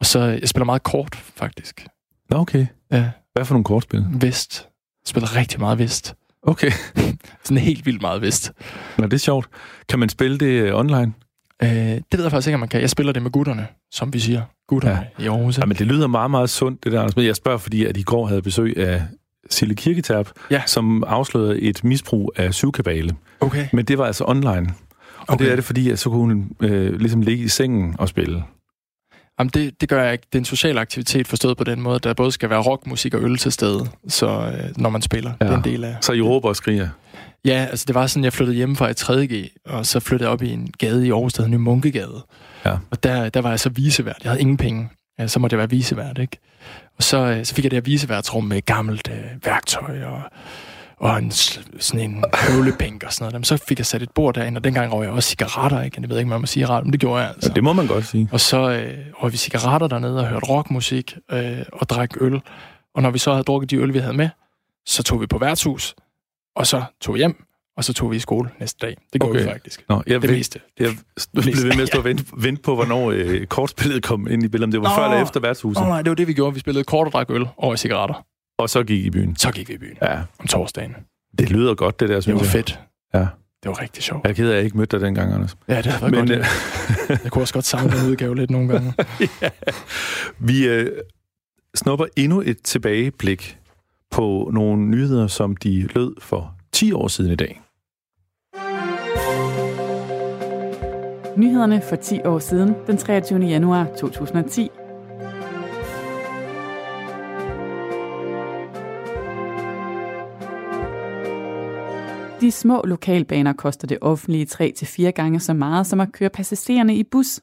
[0.00, 1.86] og så, jeg spiller meget kort, faktisk.
[2.30, 2.66] Nå, okay.
[2.92, 4.04] Ja, Hvad for nogle kortspil?
[4.20, 4.62] vist.
[4.62, 6.14] Jeg spiller rigtig meget vist.
[6.42, 6.70] Okay.
[7.44, 8.52] Sådan helt vildt meget vist.
[8.98, 9.48] Nå, det er sjovt.
[9.88, 11.12] Kan man spille det øh, online?
[11.62, 12.80] Øh, det ved jeg faktisk ikke, om man kan.
[12.80, 14.42] Jeg spiller det med gutterne, som vi siger.
[14.68, 15.24] Gutterne ja.
[15.24, 15.58] i Aarhus.
[15.58, 17.00] Ja, men det lyder meget, meget sundt, det der.
[17.00, 17.16] Anders.
[17.16, 19.02] Men jeg spørger, fordi at i går havde besøg af
[19.50, 20.62] Sille Kirketab, Ja.
[20.66, 23.16] som afslørede et misbrug af syvkabale.
[23.40, 23.66] Okay.
[23.72, 24.74] Men det var altså online.
[25.18, 25.44] Og Okay.
[25.44, 28.42] det er det, fordi at så kunne hun øh, ligesom ligge i sengen og spille.
[29.38, 30.26] Jamen, det, det gør jeg ikke.
[30.32, 33.22] Det er en social aktivitet forstået på den måde, der både skal være rockmusik og
[33.22, 35.32] øl til stede, så, øh, når man spiller.
[35.40, 35.46] Ja.
[35.46, 35.96] Er en del af...
[36.00, 36.88] Så I råber og skriger.
[37.44, 40.32] Ja, altså det var sådan, jeg flyttede hjemme fra et 3G, og så flyttede jeg
[40.32, 42.24] op i en gade i Aarhus, der hed Ny Munkegade.
[42.64, 42.76] Ja.
[42.90, 44.16] Og der, der var jeg så visevært.
[44.24, 44.88] Jeg havde ingen penge.
[45.18, 46.38] Ja, så måtte jeg være visevært, ikke?
[46.96, 50.22] Og så, øh, så fik jeg det her viseværtsrum med gammelt øh, værktøj og,
[51.04, 53.32] og en, sådan en høvlepink og sådan noget.
[53.32, 56.00] Jamen, så fik jeg sat et bord derinde, og dengang røg jeg også cigaretter, ikke?
[56.00, 57.50] Jeg ved ikke, om man må sige cigaretter, men det gjorde jeg altså.
[57.50, 58.28] Ja, det må man godt sige.
[58.32, 62.40] Og så øh, røg vi cigaretter dernede og hørte rockmusik øh, og drak øl.
[62.94, 64.28] Og når vi så havde drukket de øl, vi havde med,
[64.86, 65.94] så tog vi på værtshus,
[66.56, 67.44] og så tog vi hjem,
[67.76, 68.96] og så tog vi i skole næste dag.
[69.12, 69.44] Det gjorde Okay.
[69.44, 69.84] vi faktisk.
[69.88, 70.60] Nå, jeg Det vil, meste.
[70.80, 70.90] jeg
[71.32, 74.48] blev ved med at stå og vente, vente på, hvornår øh, kortspillet kom ind i
[74.48, 74.64] billedet.
[74.64, 74.94] Om det var Nå.
[74.94, 75.82] før eller efter værtshuset.
[75.82, 76.54] Oh, nej, det var det, vi gjorde.
[76.54, 78.24] Vi spillede kort og drak øl over cigaretter.
[78.58, 79.36] Og så gik I i byen.
[79.36, 80.96] Så gik vi i byen Ja, om torsdagen.
[81.38, 82.52] det lyder godt, det der, Det synes var jeg.
[82.52, 82.80] fedt.
[83.14, 83.18] Ja.
[83.62, 84.24] Det var rigtig sjovt.
[84.24, 85.56] Jeg er ked af, at jeg ikke mødte dig dengang, Anders.
[85.68, 86.30] Ja, det været Men godt.
[86.30, 86.44] øh,
[87.24, 88.94] Jeg kunne også godt savne den udgave lidt nogle gange.
[90.48, 90.92] vi øh,
[91.74, 93.58] snupper endnu et tilbageblik
[94.10, 97.60] på nogle nyheder, som de lød for 10 år siden i dag.
[101.36, 103.38] Nyhederne for 10 år siden, den 23.
[103.40, 104.70] januar 2010.
[112.44, 117.02] De små lokalbaner koster det offentlige 3-4 gange så meget som at køre passagererne i
[117.02, 117.40] bus.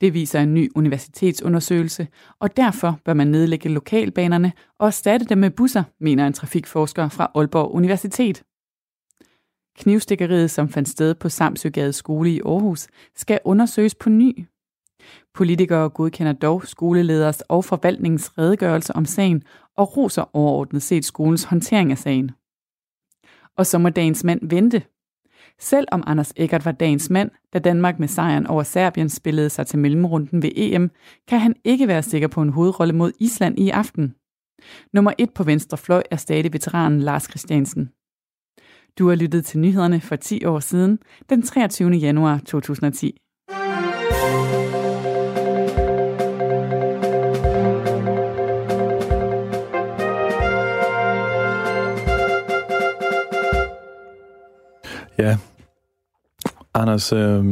[0.00, 2.08] Det viser en ny universitetsundersøgelse,
[2.40, 7.30] og derfor bør man nedlægge lokalbanerne og erstatte dem med busser, mener en trafikforsker fra
[7.34, 8.42] Aalborg Universitet.
[9.78, 14.46] Knivstikkeriet, som fandt sted på Samsøgade skole i Aarhus, skal undersøges på ny.
[15.34, 19.42] Politikere godkender dog skoleleders og forvaltningens redegørelse om sagen
[19.76, 22.30] og roser overordnet set skolens håndtering af sagen.
[23.56, 24.82] Og så må dagens mand vente.
[25.58, 29.66] Selv om Anders Eggert var dagens mand, da Danmark med sejren over Serbien spillede sig
[29.66, 30.90] til mellemrunden ved EM,
[31.28, 34.14] kan han ikke være sikker på en hovedrolle mod Island i aften.
[34.92, 37.90] Nummer et på venstre fløj er stadig veteranen Lars Christiansen.
[38.98, 41.90] Du har lyttet til nyhederne for 10 år siden, den 23.
[41.90, 43.20] januar 2010.
[55.18, 55.38] Ja.
[56.74, 57.44] Anders, øh,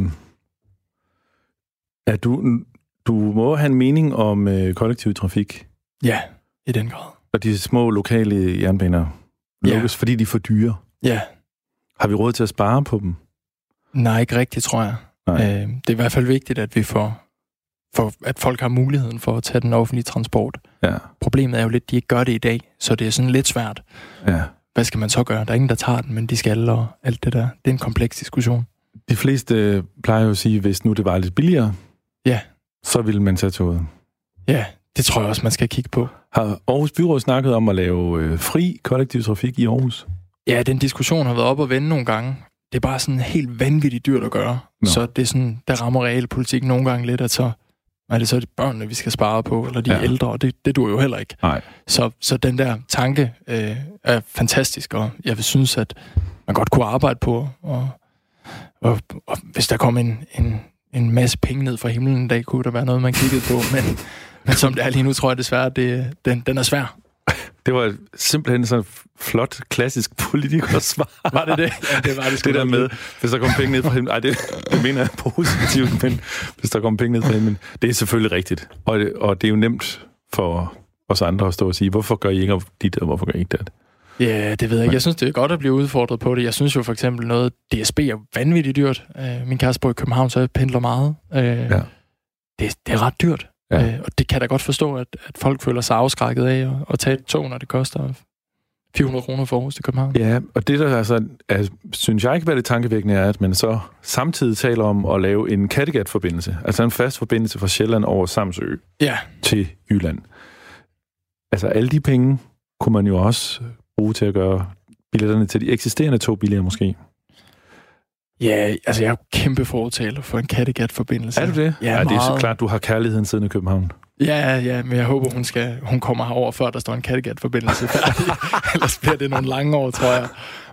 [2.07, 2.59] er du,
[3.05, 5.67] du må have en mening om øh, kollektiv trafik,
[6.03, 6.21] Ja,
[6.65, 7.11] i den grad.
[7.33, 9.19] og de små lokale jernbaner
[9.65, 9.73] Ja.
[9.73, 10.75] lukkes, fordi de er for dyre.
[11.03, 11.21] Ja,
[11.99, 13.15] Har vi råd til at spare på dem?
[13.93, 14.95] nej, ikke rigtigt, tror jeg.
[15.27, 15.35] Nej.
[15.35, 17.23] Øh, det er i hvert fald vigtigt, at vi får,
[17.95, 20.57] får, at folk har muligheden for at tage den offentlige transport.
[20.83, 20.97] Ja.
[21.21, 23.31] Problemet er jo lidt, at de ikke gør det i dag, så det er sådan
[23.31, 23.83] lidt svært.
[24.27, 24.43] ja.
[24.75, 25.45] Hvad skal man så gøre?
[25.45, 27.47] Der er ingen, der tager den, men de skal, og alt det der.
[27.65, 28.65] Det er en kompleks diskussion.
[29.09, 31.73] De fleste plejer jo at sige, hvis nu det var lidt billigere,
[32.25, 32.39] Ja.
[32.83, 33.81] så ville man tage toget.
[34.47, 34.65] Ja,
[34.97, 36.07] det tror jeg også, man skal kigge på.
[36.33, 40.07] Har Aarhus Byråd snakket om at lave øh, fri kollektiv trafik i Aarhus?
[40.47, 42.35] Ja, den diskussion har været op og vende nogle gange.
[42.71, 44.59] Det er bare sådan helt vanvittigt dyrt at gøre.
[44.81, 44.89] Nå.
[44.89, 47.51] Så det er sådan, der rammer realpolitik nogle gange lidt, at så
[48.09, 50.03] er det så de børnene, vi skal spare på, eller de Ja.
[50.03, 51.35] ældre, og det, det duer jo heller ikke.
[51.41, 51.61] Nej.
[51.87, 55.93] Så, så den der tanke øh, er fantastisk, og jeg vil synes, at
[56.47, 57.89] man godt kunne arbejde på, og,
[58.81, 60.61] og, og hvis der kom en, en,
[60.93, 63.53] en masse penge ned fra himlen en dag, kunne der være noget, man kiggede på,
[63.73, 63.97] men,
[64.43, 66.97] men som det er lige nu, tror jeg desværre, det, den, den er svær.
[67.65, 68.87] Det var simpelthen sådan et
[69.19, 71.29] flot, klassisk politikersvar.
[71.33, 71.63] Var det det?
[71.93, 74.11] Ja, det var det det der med, hvis der kommer penge ned fra himlen.
[74.11, 74.37] Ej, det,
[74.71, 76.21] det mener jeg positivt, men
[76.59, 77.57] hvis der kommer penge ned fra himlen.
[77.81, 78.69] Det er selvfølgelig rigtigt.
[78.85, 80.73] Og det, og det er jo nemt for
[81.09, 83.39] os andre at stå og sige, hvorfor gør I ikke dit, og hvorfor gør I
[83.39, 83.69] ikke det?
[84.19, 84.93] Ja, det ved jeg ikke.
[84.93, 86.43] Jeg synes, det er godt at blive udfordret på det.
[86.43, 89.03] Jeg synes jo for eksempel noget, DSB er vanvittigt dyrt.
[89.19, 91.15] Øh, min kæreste bor i København, så jeg pendler meget.
[91.33, 91.81] Øh, Ja.
[92.59, 93.47] det, det er ret dyrt.
[93.71, 93.87] Ja.
[93.87, 96.59] Øh, og det kan jeg da godt forstå, at, at folk føler sig afskrækket af
[96.59, 98.13] at, at tage et tog, når det koster
[98.97, 100.15] 400 kroner for Aarhus til København.
[100.15, 103.53] Ja, og det der altså, er, synes jeg ikke, hvad det tankevækkende er, at man
[103.53, 106.57] så samtidig taler om at lave en Kattegat-forbindelse.
[106.65, 110.19] Altså en fast forbindelse fra Sjælland over Samsø Ja, til Jylland.
[111.51, 112.39] Altså alle de penge
[112.79, 113.61] kunne man jo også
[113.97, 114.67] bruge til at gøre
[115.11, 116.95] billetterne til de eksisterende tog billigere måske.
[118.41, 121.41] Ja, altså jeg er kæmpe fortaler for en Kattegat-forbindelse.
[121.41, 121.75] Er du det?
[121.81, 122.39] Ja, ja det er så meget.
[122.39, 123.91] klart, du har kærligheden siden i København.
[124.21, 127.85] Ja, ja, men jeg håber, hun, skal, hun kommer herover, før der står en Kattegat-forbindelse.
[128.75, 130.27] Ellers bliver det nogle lange år, tror jeg.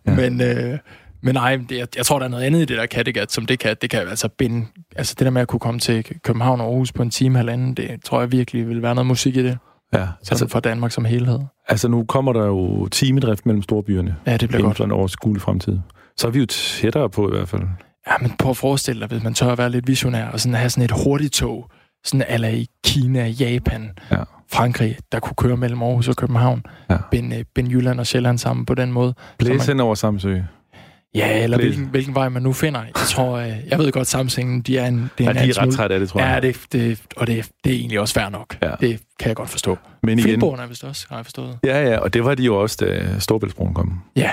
[0.07, 0.15] Ja.
[0.15, 0.79] Men, øh,
[1.23, 3.47] men nej, det, jeg, jeg tror, der er noget andet i det der Kattegat, som
[3.47, 3.77] det kan.
[3.83, 4.67] Det kan altså binde...
[4.97, 7.75] Altså det der med at kunne komme til København og Aarhus på en time halvanden,
[7.75, 9.59] det tror jeg virkelig vil være noget musik i det.
[9.95, 11.39] Ja, Sådan altså, for Danmark som helhed.
[11.69, 14.77] altså nu kommer der jo timedrift mellem storbyerne Ja, det bliver inden godt.
[14.77, 15.79] for en overskuelig fremtid.
[16.17, 17.63] Så er vi jo tættere på i hvert fald.
[18.07, 20.55] Ja, men prøv at forestille dig, hvis man tør at være lidt visionær, og sådan
[20.55, 21.71] have sådan et hurtigt tog,
[22.05, 24.17] sådan ala i Kina, Japan, Ja.
[24.53, 26.97] Frankrig, der kunne køre mellem Aarhus og København, Ja.
[27.11, 29.15] binde, binde Jylland og Sjælland sammen på den måde.
[29.39, 30.39] Blæs man- hen over Samsø.
[31.15, 31.67] Ja, eller Blæs.
[31.69, 32.81] hvilken, hvilken vej man nu finder.
[32.81, 35.43] Jeg tror, øh, jeg ved godt, Samsingen, de er en, det er Ja, en de
[35.43, 36.41] er ret smule- træt af det, tror jeg.
[36.43, 38.57] Ja, det, det, og det, det er egentlig også fair nok.
[38.63, 38.71] Ja.
[38.81, 39.79] Det kan jeg godt forstå.
[40.03, 41.59] Men igen, Fynboerne er vist også, har jeg forstået.
[41.65, 44.01] ja, ja, og det var de jo også, da Storbæltsbroen kom.
[44.17, 44.31] Ja,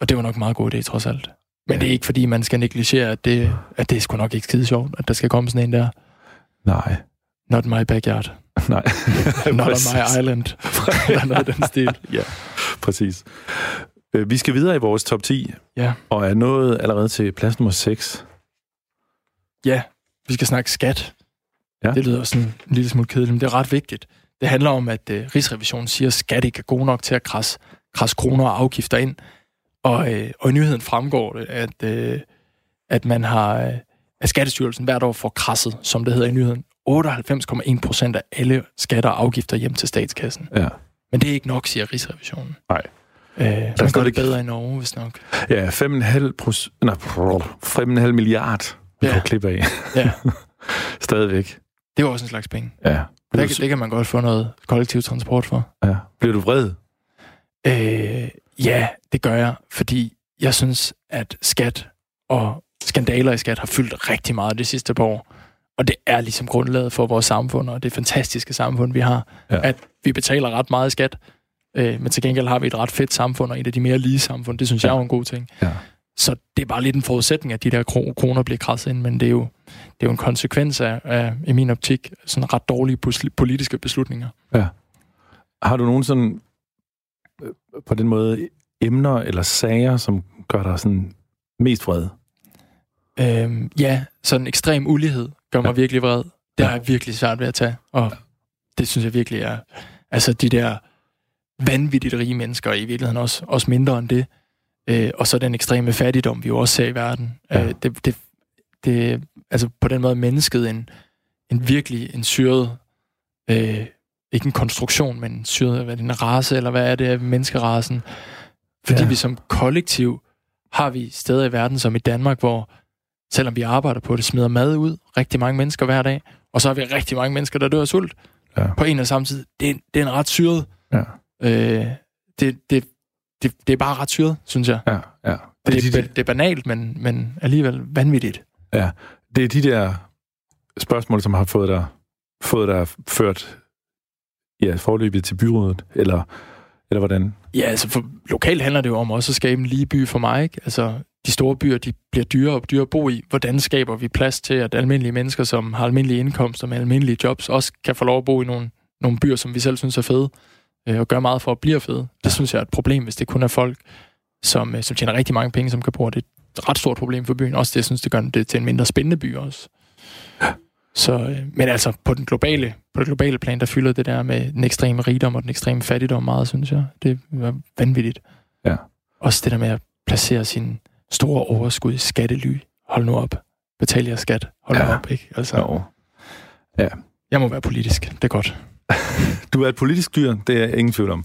[0.00, 1.30] og det var nok en meget god idé, trods alt.
[1.66, 1.80] Men Ja.
[1.80, 4.44] det er ikke, fordi man skal negligere, at det, at det er sgu nok ikke
[4.44, 5.88] skide sjovt, at der skal komme sådan en der.
[6.64, 6.96] Nej,
[7.50, 8.32] Not my backyard.
[8.68, 8.82] nej.
[9.52, 10.44] Not on my island.
[11.10, 11.98] Eller noget den stil.
[12.12, 12.22] Ja,
[12.82, 13.24] præcis.
[14.14, 15.92] Øh, Vi skal videre i vores top 10, Ja.
[16.10, 18.24] og er nået allerede til plads nummer 6.
[19.66, 19.82] Ja,
[20.28, 21.14] vi skal snakke skat.
[21.84, 21.90] Ja.
[21.90, 24.06] Det lyder sådan en lille smule kedeligt, men det er ret vigtigt.
[24.40, 27.22] Det handler om, at uh, Rigsrevisionen siger, at skat ikke er god nok til at
[27.22, 27.58] krasse,
[27.94, 29.16] krasse kroner og afgifter ind.
[29.88, 32.20] Og, øh, og i nyheden fremgår det, at, øh,
[32.90, 33.72] at man har, øh,
[34.20, 38.62] at Skattestyrelsen hvert år får krasset, som det hedder i nyheden, 98,1 procent af alle
[38.78, 40.48] skatter og afgifter hjem til statskassen.
[40.56, 40.68] Ja.
[41.12, 42.56] Men det er ikke nok, siger Rigsrevisionen.
[42.70, 42.82] Nej.
[43.36, 45.18] Øh, er gør stadig- det bedre i Norge, hvis nok.
[45.50, 46.94] Ja, 5,5 procent, nej,
[47.62, 49.14] 5,5 milliard, vi Ja.
[49.16, 49.60] får klip af.
[49.96, 50.10] Ja.
[51.00, 51.58] Stadigvæk.
[51.96, 52.70] Det er også en slags penge.
[52.84, 52.90] Ja.
[52.90, 52.98] Det,
[53.32, 55.68] Bliver kan- du, det kan man godt få noget kollektiv transport for.
[55.84, 55.94] ja.
[56.20, 56.70] Bliver du vred?
[57.66, 58.28] Øh,
[58.64, 61.88] ja, det gør jeg, fordi jeg synes, at skat
[62.28, 65.26] og skandaler i skat har fyldt rigtig meget de sidste par år.
[65.78, 69.26] Og det er ligesom grundlaget for vores samfund, og det fantastiske samfund, vi har.
[69.50, 69.56] Ja.
[69.56, 69.68] Ja.
[69.68, 71.16] At vi betaler ret meget i skat,
[71.76, 73.98] øh, men til gengæld har vi et ret fedt samfund, og et af de mere
[73.98, 74.58] lige samfund.
[74.58, 74.88] Det synes Ja.
[74.88, 75.48] jeg er en god ting.
[75.62, 75.70] Ja.
[76.16, 79.00] Så det er bare lidt en forudsætning, at de der kro- kroner bliver krasset ind,
[79.00, 82.52] men det er jo, det er jo en konsekvens af, af, i min optik, sådan
[82.52, 82.96] ret dårlige
[83.36, 84.28] politiske beslutninger.
[85.62, 86.40] Har du nogen sådan,
[87.86, 88.48] på den måde,
[88.80, 91.12] emner eller sager, som gør dig sådan
[91.58, 92.06] mest vred?
[93.20, 95.72] Øhm, ja, sådan ekstrem ulighed gør mig Ja.
[95.72, 96.22] virkelig vred.
[96.58, 98.12] Det har jeg virkelig svært ved at tage, og
[98.78, 99.58] det synes jeg virkelig er...
[100.10, 100.76] Altså de der
[101.66, 104.26] vanvittigt rige mennesker, i virkeligheden også, også mindre end det,
[104.88, 107.40] øh, og så den ekstreme fattigdom, vi jo også ser i verden.
[107.50, 107.64] Ja.
[107.64, 108.16] Øh, det, det,
[108.84, 110.88] det, altså på den måde mennesket en,
[111.50, 112.76] en virkelig en syret,
[113.50, 113.86] øh,
[114.32, 117.22] ikke en konstruktion, men en syret, hvad er det, en race, eller hvad er det,
[117.22, 118.02] menneskerasen?
[118.86, 119.04] Fordi Ja.
[119.04, 119.08] ja.
[119.08, 120.20] vi som kollektiv
[120.72, 122.70] har vi steder i verden, som i Danmark, hvor
[123.32, 126.68] selvom vi arbejder på det, smider mad ud rigtig mange mennesker hver dag, og så
[126.68, 128.14] har vi rigtig mange mennesker, der dør af sult
[128.56, 128.74] Ja.
[128.74, 129.44] på en og samme tid.
[129.60, 130.66] Det, er- det er en ret syret.
[130.92, 131.02] Ja.
[131.42, 131.86] Øh,
[132.40, 132.84] det, det,
[133.42, 134.80] det, det er bare ret syret, synes jeg.
[134.86, 134.92] Ja,
[135.24, 135.36] ja.
[135.66, 138.42] Det, Det, er de, det er banalt, men, men alligevel vanvittigt.
[139.36, 139.94] det er de der
[140.78, 141.86] spørgsmål, som har fået dig,
[142.42, 143.57] fået dig ført
[144.62, 146.22] ja, forløbet til byrådet, eller,
[146.90, 147.34] eller hvordan?
[147.54, 150.18] Ja, altså for lokalt handler det jo om også at skabe en lige by for
[150.18, 150.60] mig, ikke?
[150.64, 150.94] Altså,
[151.26, 153.22] de store byer, de bliver dyrere og dyrere at bo i.
[153.30, 157.48] Hvordan skaber vi plads til, at almindelige mennesker, som har almindelige indkomster med almindelige jobs,
[157.48, 160.02] også kan få lov at bo i nogle, nogle byer, som vi selv synes er
[160.02, 160.28] fede,
[160.88, 161.98] øh, og gøre meget for at blive fede.
[161.98, 162.30] Det Ja.
[162.30, 163.78] synes jeg er et problem, hvis det kun er folk,
[164.44, 166.24] som, øh, som tjener rigtig mange penge, som kan bruge det.
[166.36, 167.54] Det er et ret stort problem for byen.
[167.54, 169.68] Også det, jeg synes, det gør det til en mindre spændende by også.
[170.94, 174.22] Så, øh, men altså, på, den globale, på det globale plan, der fylder det der
[174.22, 176.84] med den ekstreme rigdom og den ekstreme fattigdom meget, synes jeg.
[177.02, 178.20] Det er vanvittigt.
[178.64, 178.76] Ja.
[179.20, 182.56] Også det der med at placere sin store overskud i skattely.
[182.88, 183.34] Hold nu op.
[183.78, 184.48] Betal jer skat.
[184.64, 184.84] Hold ja.
[184.84, 184.96] nu Ja.
[184.98, 185.28] op, ikke?
[185.36, 185.82] Altså, Jo.
[187.30, 188.10] jeg må være politisk.
[188.10, 188.56] Det er godt.
[189.52, 191.24] Du er et politisk dyr, det er ingen tvivl om.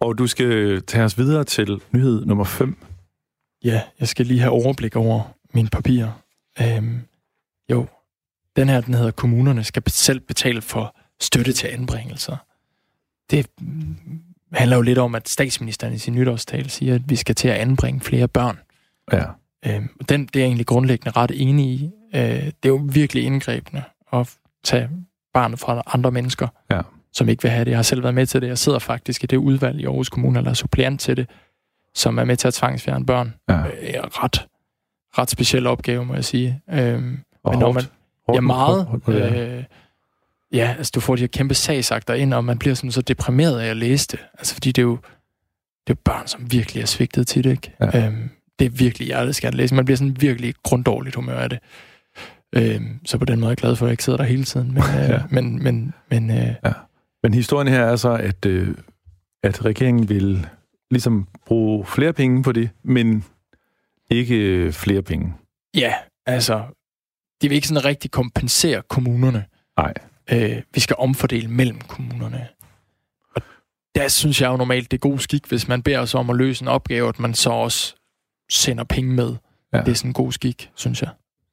[0.00, 2.76] Og du skal tage os videre til nyhed nummer 5.
[3.64, 6.12] Ja, jeg skal lige have overblik over mine papirer.
[6.62, 7.00] Øhm,
[7.70, 7.86] jo,
[8.56, 12.36] den her, den hedder, kommunerne skal selv betale for støtte til anbringelser.
[13.30, 13.96] Det mm,
[14.52, 17.56] handler jo lidt om, at statsministeren i sin nytårstale siger, at vi skal til at
[17.56, 18.58] anbringe flere børn.
[19.12, 19.24] Ja.
[19.66, 21.90] Øhm, den, det er jeg egentlig grundlæggende ret enig i.
[22.14, 24.88] Øh, det er jo virkelig indgrebende at tage
[25.34, 26.80] barnet fra andre mennesker, Ja.
[27.12, 27.70] som ikke vil have det.
[27.70, 28.48] Jeg har selv været med til det.
[28.48, 31.30] Jeg sidder faktisk i det udvalg i Aarhus Kommune, eller er suppleant til det,
[31.94, 33.34] som er med til at tvangsfjerne børn.
[33.48, 33.54] ja.
[33.58, 34.46] Øh, ret,
[35.18, 36.60] ret speciel opgave, må jeg sige.
[36.72, 37.82] Øhm, Og men når man,
[38.34, 38.84] Ja, meget.
[38.86, 39.56] hårdt- hårdt- ja.
[39.58, 39.64] Øh,
[40.52, 43.60] ja, altså du får de her kæmpe sagsakter ind, og man bliver sådan så deprimeret
[43.60, 44.18] af at læse det.
[44.34, 44.96] Altså fordi det er jo,
[45.86, 47.72] det er jo børn, som virkelig er svigtet til det, ikke?
[47.80, 48.06] Ja.
[48.06, 49.76] Øhm, det er virkelig hjerteskærende læsning.
[49.76, 51.58] Man bliver sådan virkelig grunddårligt humør af det.
[52.52, 54.44] Øh, så på den måde er jeg glad for, at jeg ikke sidder der hele
[54.44, 54.74] tiden.
[54.74, 55.20] Men, øh, ja.
[55.30, 56.72] men, men, men, øh, ja.
[57.22, 58.74] men historien her er så, at, øh,
[59.42, 60.46] at regeringen vil
[60.90, 63.24] ligesom bruge flere penge på det, men
[64.10, 65.34] ikke flere penge.
[65.76, 65.94] Ja,
[66.26, 66.62] altså,
[67.42, 69.44] de vil ikke sådan rigtig kompensere kommunerne.
[69.78, 69.94] Nej.
[70.32, 72.48] Øh, vi skal omfordele mellem kommunerne.
[73.36, 73.42] Og
[73.94, 76.36] der synes jeg jo normalt, det er god skik, hvis man beder os om at
[76.36, 77.94] løse en opgave, at man så også
[78.50, 79.36] sender penge med.
[79.72, 79.80] Ja.
[79.80, 81.10] Det er sådan en god skik, synes jeg.